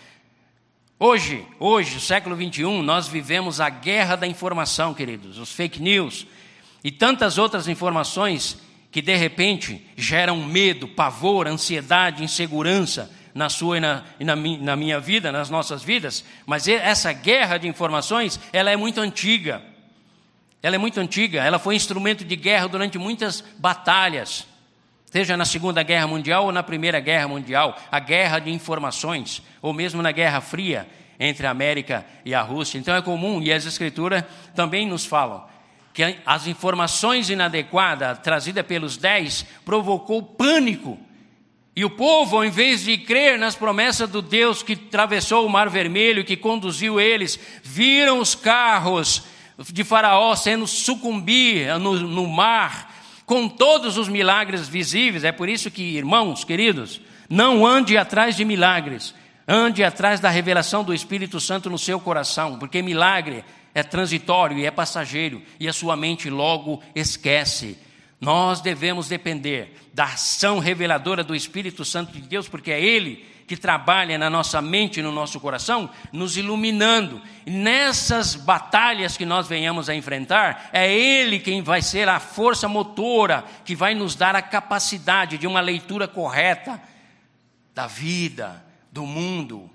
Hoje, 0.99 1.47
hoje, 1.59 2.01
século 2.01 2.37
21, 2.37 2.83
nós 2.83 3.09
vivemos 3.09 3.61
a 3.61 3.69
guerra 3.69 4.17
da 4.17 4.27
informação, 4.27 4.93
queridos, 4.93 5.39
os 5.39 5.51
fake 5.51 5.81
news 5.81 6.27
e 6.85 6.91
tantas 6.91 7.39
outras 7.39 7.67
informações 7.67 8.59
que 8.91 9.01
de 9.01 9.17
repente 9.17 9.85
geram 9.97 10.45
medo, 10.45 10.87
pavor, 10.87 11.49
ansiedade, 11.49 12.23
insegurança 12.23 13.11
na 13.35 13.49
sua 13.49 13.79
e 13.79 13.81
na, 13.81 14.05
e 14.21 14.25
na, 14.25 14.37
na 14.37 14.77
minha 14.77 15.01
vida, 15.01 15.33
nas 15.33 15.49
nossas 15.49 15.83
vidas, 15.83 16.25
mas 16.47 16.69
essa 16.69 17.13
guerra 17.13 17.59
de 17.59 17.67
informações, 17.67 18.39
ela 18.53 18.71
é 18.71 18.77
muito 18.77 19.01
antiga. 19.01 19.63
Ela 20.63 20.77
é 20.77 20.79
muito 20.79 21.01
antiga, 21.01 21.43
ela 21.43 21.59
foi 21.59 21.75
instrumento 21.75 22.25
de 22.25 22.37
guerra 22.37 22.69
durante 22.69 22.97
muitas 22.97 23.43
batalhas, 23.59 24.47
seja 25.07 25.37
na 25.37 25.45
Segunda 25.45 25.83
Guerra 25.83 26.07
Mundial 26.07 26.45
ou 26.45 26.53
na 26.53 26.63
Primeira 26.63 27.01
Guerra 27.01 27.27
Mundial, 27.27 27.77
a 27.91 27.99
guerra 27.99 28.39
de 28.39 28.51
informações, 28.51 29.43
ou 29.61 29.73
mesmo 29.73 30.01
na 30.01 30.13
Guerra 30.13 30.41
Fria 30.41 30.87
entre 31.19 31.49
a 31.49 31.51
América 31.51 32.07
e 32.25 32.33
a 32.33 32.43
Rússia. 32.43 32.79
Então 32.79 32.95
é 32.95 33.03
comum, 33.03 33.43
e 33.43 33.53
as 33.53 33.67
Escrituras 33.67 34.23
também 34.55 34.87
nos 34.87 35.05
falam, 35.05 35.45
que 35.93 36.17
as 36.25 36.47
informações 36.47 37.29
inadequadas 37.29 38.21
trazidas 38.21 38.65
pelos 38.65 38.97
dez 38.97 39.45
provocou 39.65 40.23
pânico 40.23 40.97
e 41.75 41.85
o 41.85 41.91
povo, 41.91 42.37
ao 42.37 42.45
invés 42.45 42.85
de 42.85 42.99
crer 42.99 43.39
nas 43.39 43.55
promessas 43.55 44.09
do 44.09 44.21
Deus 44.21 44.63
que 44.63 44.75
atravessou 44.75 45.47
o 45.47 45.51
Mar 45.51 45.71
Vermelho, 45.71 46.25
que 46.25 46.37
conduziu 46.37 47.01
eles, 47.01 47.39
viram 47.63 48.19
os 48.19 48.35
carros 48.35 49.23
de 49.73 49.83
Faraó 49.85 50.35
sendo 50.35 50.67
sucumbir 50.67 51.79
no, 51.79 51.95
no 51.95 52.27
mar, 52.27 52.95
com 53.25 53.49
todos 53.49 53.97
os 53.97 54.09
milagres 54.09 54.69
visíveis. 54.69 55.25
É 55.25 55.33
por 55.33 55.49
isso 55.49 55.71
que, 55.71 55.83
irmãos 55.97 56.45
queridos, 56.45 57.01
não 57.29 57.67
ande 57.67 57.97
atrás 57.97 58.37
de 58.37 58.45
milagres, 58.45 59.15
Ande 59.47 59.83
atrás 59.83 60.21
da 60.21 60.31
revelação 60.31 60.85
do 60.85 60.95
Espírito 60.95 61.41
Santo 61.41 61.69
no 61.69 61.79
seu 61.79 61.99
coração, 61.99 62.59
porque 62.59 62.81
milagre 62.81 63.45
é 63.75 63.83
transitório 63.83 64.59
e 64.59 64.67
é 64.67 64.71
passageiro, 64.71 65.43
e 65.59 65.69
a 65.69 65.73
sua 65.73 65.97
mente 65.97 66.31
logo 66.31 66.81
esquece. 66.95 67.77
Nós 68.23 68.61
devemos 68.61 69.09
depender 69.09 69.75
da 69.93 70.05
ação 70.05 70.61
reveladora 70.61 71.25
do 71.25 71.35
Espírito 71.35 71.85
Santo 71.85 72.13
de 72.13 72.21
Deus, 72.21 72.49
porque 72.49 72.71
é 72.71 72.81
Ele 72.81 73.27
que 73.49 73.57
trabalha 73.57 74.17
na 74.17 74.31
nossa 74.31 74.63
mente 74.63 75.01
e 75.01 75.03
no 75.03 75.11
nosso 75.11 75.41
coração, 75.41 75.91
nos 76.13 76.37
iluminando. 76.37 77.21
E 77.45 77.51
nessas 77.51 78.37
batalhas 78.37 79.17
que 79.17 79.27
nós 79.27 79.49
venhamos 79.49 79.89
a 79.89 79.95
enfrentar, 79.97 80.71
é 80.73 80.89
Ele 80.89 81.41
quem 81.41 81.63
vai 81.63 81.83
ser 81.83 82.09
a 82.09 82.21
força 82.21 82.69
motora 82.69 83.45
que 83.65 83.75
vai 83.75 83.93
nos 83.93 84.15
dar 84.15 84.37
a 84.37 84.41
capacidade 84.41 85.37
de 85.37 85.49
uma 85.49 85.61
leitura 85.61 86.07
correta 86.07 86.81
da 87.75 87.89
vida, 87.89 88.65
do 88.93 89.05
mundo, 89.05 89.69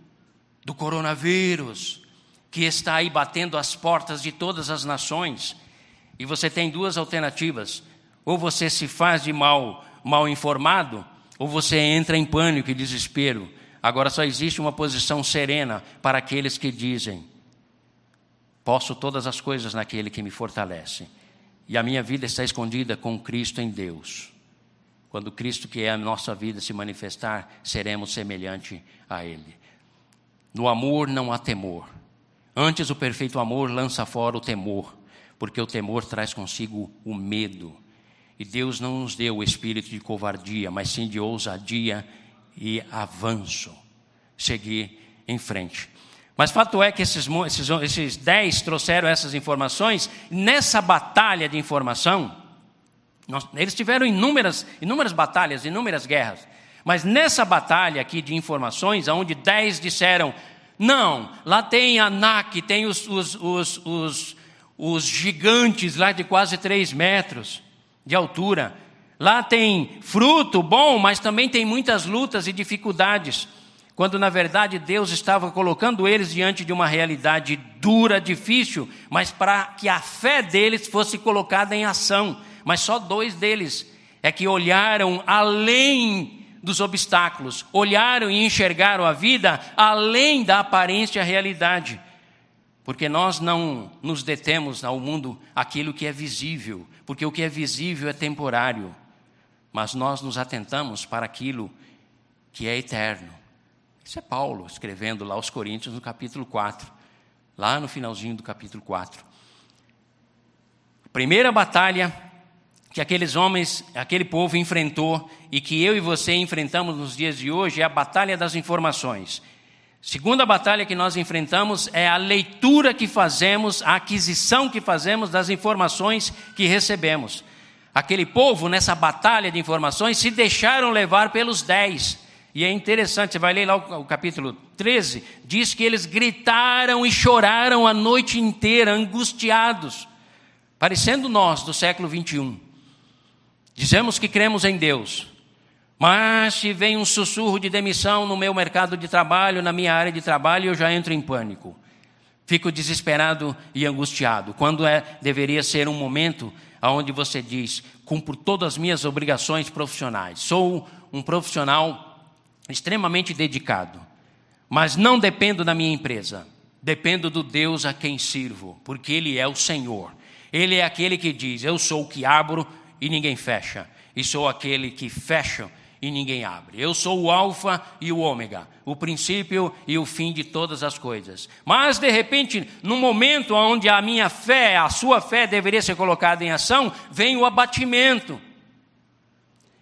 do 0.64 0.74
coronavírus, 0.74 2.02
que 2.50 2.64
está 2.64 2.96
aí 2.96 3.10
batendo 3.10 3.58
as 3.58 3.76
portas 3.76 4.22
de 4.22 4.32
todas 4.32 4.70
as 4.70 4.86
nações. 4.86 5.54
E 6.18 6.24
você 6.24 6.50
tem 6.50 6.70
duas 6.70 6.98
alternativas: 6.98 7.84
ou 8.28 8.38
você 8.38 8.70
se 8.70 8.90
faz 8.90 9.24
de 9.24 9.32
mal, 9.32 9.86
mal 10.04 10.28
informado, 10.28 11.06
ou 11.40 11.48
você 11.48 11.78
entra 11.78 12.18
em 12.18 12.26
pânico 12.26 12.70
e 12.70 12.74
desespero. 12.74 13.50
Agora 13.82 14.10
só 14.10 14.22
existe 14.22 14.60
uma 14.60 14.74
posição 14.74 15.24
serena 15.24 15.82
para 16.02 16.18
aqueles 16.18 16.58
que 16.58 16.70
dizem: 16.70 17.24
Posso 18.66 18.94
todas 18.94 19.28
as 19.28 19.40
coisas 19.40 19.74
naquele 19.74 20.10
que 20.10 20.22
me 20.22 20.30
fortalece. 20.30 21.08
E 21.70 21.78
a 21.78 21.84
minha 21.84 22.04
vida 22.04 22.26
está 22.26 22.44
escondida 22.44 22.98
com 22.98 23.18
Cristo 23.18 23.62
em 23.62 23.70
Deus. 23.70 24.30
Quando 25.10 25.32
Cristo, 25.32 25.70
que 25.70 25.84
é 25.84 25.92
a 25.92 25.98
nossa 25.98 26.36
vida, 26.36 26.60
se 26.60 26.74
manifestar, 26.74 27.50
seremos 27.64 28.12
semelhante 28.12 28.84
a 29.10 29.24
Ele. 29.24 29.56
No 30.54 30.68
amor 30.68 31.08
não 31.08 31.32
há 31.32 31.38
temor. 31.38 31.88
Antes, 32.54 32.90
o 32.90 32.96
perfeito 32.96 33.40
amor 33.40 33.72
lança 33.72 34.06
fora 34.06 34.36
o 34.36 34.42
temor, 34.42 34.94
porque 35.40 35.62
o 35.62 35.68
temor 35.68 36.04
traz 36.04 36.34
consigo 36.34 36.92
o 37.06 37.16
medo. 37.16 37.87
E 38.40 38.46
Deus 38.46 38.80
não 38.80 39.00
nos 39.00 39.16
deu 39.16 39.38
o 39.38 39.44
espírito 39.44 39.90
de 39.90 40.00
covardia, 40.00 40.70
mas 40.70 40.90
sim 40.90 41.08
de 41.08 41.20
ousadia 41.20 42.08
e 42.56 42.84
avanço. 42.92 43.76
Seguir 44.38 45.24
em 45.28 45.40
frente. 45.40 45.90
Mas 46.36 46.52
fato 46.52 46.84
é 46.84 46.92
que 46.92 47.02
esses, 47.02 47.28
esses, 47.48 47.70
esses 47.82 48.16
dez 48.16 48.62
trouxeram 48.62 49.08
essas 49.08 49.34
informações. 49.34 50.08
Nessa 50.30 50.80
batalha 50.80 51.50
de 51.50 51.58
informação, 51.58 52.36
nós, 53.28 53.48
eles 53.56 53.74
tiveram 53.74 54.06
inúmeras, 54.06 54.68
inúmeras 54.80 55.12
batalhas, 55.12 55.66
inúmeras 55.66 56.06
guerras. 56.06 56.48
Mas 56.86 57.04
nessa 57.04 57.44
batalha 57.44 58.00
aqui 58.00 58.22
de 58.22 58.36
informações, 58.36 59.08
onde 59.08 59.34
dez 59.34 59.80
disseram, 59.80 60.32
não, 60.78 61.32
lá 61.44 61.64
tem 61.64 62.00
Anak, 62.00 62.62
tem 62.62 62.86
os, 62.86 63.08
os, 63.08 63.34
os, 63.34 63.82
os, 63.84 64.38
os 64.78 65.04
gigantes 65.04 65.96
lá 65.96 66.12
de 66.12 66.24
quase 66.24 66.56
três 66.56 66.94
metros 66.94 67.66
de 68.08 68.16
altura. 68.16 68.76
Lá 69.20 69.44
tem 69.44 70.00
fruto 70.02 70.64
bom, 70.64 70.98
mas 70.98 71.20
também 71.20 71.48
tem 71.48 71.64
muitas 71.64 72.08
lutas 72.08 72.48
e 72.48 72.52
dificuldades. 72.52 73.48
Quando 73.96 74.18
na 74.18 74.30
verdade 74.30 74.80
Deus 74.80 75.12
estava 75.12 75.52
colocando 75.52 76.08
eles 76.08 76.34
diante 76.34 76.66
de 76.66 76.74
uma 76.74 76.88
realidade 76.88 77.58
dura, 77.80 78.20
difícil, 78.20 78.90
mas 79.12 79.30
para 79.30 79.66
que 79.66 79.88
a 79.88 80.00
fé 80.00 80.42
deles 80.42 80.88
fosse 80.88 81.20
colocada 81.20 81.76
em 81.76 81.86
ação 81.86 82.38
mas 82.68 82.82
só 82.82 83.00
dois 83.00 83.34
deles 83.34 83.90
é 84.22 84.30
que 84.30 84.46
olharam 84.46 85.24
além 85.26 86.46
dos 86.62 86.82
obstáculos, 86.82 87.66
olharam 87.72 88.30
e 88.30 88.46
enxergaram 88.46 89.06
a 89.06 89.14
vida 89.14 89.58
além 89.78 90.44
da 90.44 90.60
aparência 90.60 91.24
realidade. 91.24 91.98
Porque 92.84 93.08
nós 93.08 93.40
não 93.40 93.90
nos 94.02 94.22
detemos 94.22 94.84
ao 94.84 95.00
mundo 95.00 95.40
aquilo 95.56 95.94
que 95.94 96.06
é 96.06 96.12
visível, 96.12 96.86
porque 97.08 97.26
o 97.26 97.32
que 97.32 97.42
é 97.42 97.48
visível 97.48 98.10
é 98.10 98.14
temporário, 98.14 98.94
mas 99.72 99.94
nós 99.94 100.22
nos 100.22 100.38
atentamos 100.38 101.06
para 101.06 101.26
aquilo 101.26 101.72
que 102.52 102.68
é 102.68 102.78
eterno. 102.78 103.34
Isso 104.04 104.20
é 104.20 104.22
Paulo 104.22 104.68
escrevendo 104.68 105.24
lá 105.24 105.36
aos 105.36 105.50
Coríntios 105.50 105.96
no 105.96 106.02
capítulo 106.02 106.46
4, 106.46 106.92
lá 107.58 107.80
no 107.80 107.88
finalzinho 107.88 108.36
do 108.36 108.44
capítulo 108.44 108.84
4. 108.84 109.24
Primeira 111.14 111.50
batalha 111.50 112.14
que 112.92 113.00
aqueles 113.00 113.38
homens, 113.38 113.86
aquele 113.96 114.26
povo 114.26 114.58
enfrentou 114.58 115.32
e 115.50 115.62
que 115.62 115.82
eu 115.82 115.96
e 115.96 116.02
você 116.02 116.34
enfrentamos 116.34 116.98
nos 116.98 117.16
dias 117.16 117.38
de 117.38 117.50
hoje 117.50 117.82
é 117.82 117.86
a 117.86 117.90
batalha 117.90 118.36
das 118.36 118.54
informações. 118.54 119.42
Segunda 120.08 120.46
batalha 120.46 120.86
que 120.86 120.96
nós 120.96 121.18
enfrentamos 121.18 121.90
é 121.92 122.08
a 122.08 122.16
leitura 122.16 122.94
que 122.94 123.10
fazemos, 123.10 123.82
a 123.82 123.98
aquisição 123.98 124.70
que 124.70 124.80
fazemos 124.80 125.30
das 125.30 125.50
informações 125.50 126.32
que 126.56 126.66
recebemos. 126.66 127.44
Aquele 127.94 128.26
povo, 128.26 128.70
nessa 128.70 128.96
batalha 128.96 129.52
de 129.52 129.60
informações, 129.60 130.18
se 130.18 130.32
deixaram 130.32 130.92
levar 130.92 131.34
pelos 131.34 131.62
dez. 131.62 132.20
E 132.56 132.64
é 132.64 132.72
interessante, 132.72 133.34
você 133.34 133.40
vai 133.40 133.52
ler 133.52 133.66
lá 133.66 133.76
o, 133.76 134.06
capítulo 134.06 134.54
13, 134.78 135.26
diz 135.44 135.74
que 135.74 135.84
eles 135.84 136.06
gritaram 136.06 137.06
e 137.06 137.12
choraram 137.12 137.86
a 137.86 137.94
noite 137.94 138.40
inteira, 138.40 138.94
angustiados, 138.94 140.08
parecendo 140.80 141.28
nós 141.28 141.64
do 141.64 141.74
século 141.74 142.08
21. 142.08 142.58
Dizemos 143.76 144.18
que 144.18 144.30
cremos 144.30 144.64
em 144.64 144.78
Deus, 144.78 145.28
mas 146.00 146.54
se 146.54 146.74
vem 146.74 146.96
um 146.96 147.06
sussurro 147.06 147.60
de 147.60 147.70
demissão 147.70 148.28
no 148.28 148.38
meu 148.38 148.54
mercado 148.54 148.96
de 148.96 149.08
trabalho, 149.08 149.64
na 149.64 149.74
minha 149.74 149.94
área 149.94 150.12
de 150.12 150.22
trabalho, 150.22 150.70
eu 150.70 150.76
já 150.76 150.94
entro 150.94 151.12
em 151.12 151.22
pânico. 151.22 151.76
Fico 152.46 152.72
desesperado 152.72 153.56
e 153.74 153.86
angustiado. 153.86 154.54
Quando 154.54 154.86
é, 154.86 155.04
deveria 155.22 155.64
ser 155.64 155.88
um 155.88 155.94
momento 155.94 156.54
onde 156.82 157.12
você 157.12 157.42
diz: 157.42 157.84
cumpro 158.06 158.36
todas 158.36 158.74
as 158.74 158.78
minhas 158.78 159.06
obrigações 159.06 159.70
profissionais. 159.70 160.40
Sou 160.40 160.88
um 161.12 161.22
profissional 161.22 162.32
extremamente 162.70 163.34
dedicado, 163.34 164.00
mas 164.70 164.96
não 164.96 165.18
dependo 165.18 165.64
da 165.64 165.74
minha 165.74 165.94
empresa. 165.94 166.48
Dependo 166.80 167.30
do 167.30 167.42
Deus 167.42 167.86
a 167.86 167.94
quem 167.94 168.20
sirvo, 168.20 168.80
porque 168.84 169.12
Ele 169.12 169.38
é 169.38 169.48
o 169.48 169.56
Senhor. 169.56 170.14
Ele 170.54 170.76
é 170.76 170.86
aquele 170.86 171.18
que 171.18 171.34
diz: 171.34 171.64
Eu 171.64 171.78
sou 171.80 172.04
o 172.04 172.08
que 172.08 172.24
abro 172.24 172.66
e 173.02 173.10
ninguém 173.10 173.36
fecha, 173.36 173.90
e 174.16 174.24
sou 174.24 174.48
aquele 174.48 174.92
que 174.92 175.10
fecha 175.10 175.70
e 176.02 176.12
ninguém 176.12 176.46
abre. 176.46 176.80
Eu 176.80 176.94
sou 176.94 177.22
o 177.22 177.32
Alfa 177.32 177.82
e 178.00 178.12
o 178.12 178.20
Ômega, 178.20 178.68
o 178.86 178.96
princípio 178.96 179.74
e 179.88 179.98
o 179.98 180.06
fim 180.06 180.32
de 180.32 180.44
todas 180.44 180.84
as 180.84 180.98
coisas. 180.98 181.50
Mas, 181.66 181.98
de 181.98 182.10
repente, 182.10 182.70
no 182.84 182.98
momento 182.98 183.56
onde 183.56 183.90
a 183.90 184.02
minha 184.02 184.30
fé, 184.30 184.78
a 184.78 184.90
sua 184.90 185.20
fé 185.20 185.48
deveria 185.48 185.82
ser 185.82 185.96
colocada 185.96 186.44
em 186.44 186.52
ação, 186.52 186.92
vem 187.12 187.36
o 187.36 187.46
abatimento. 187.46 188.40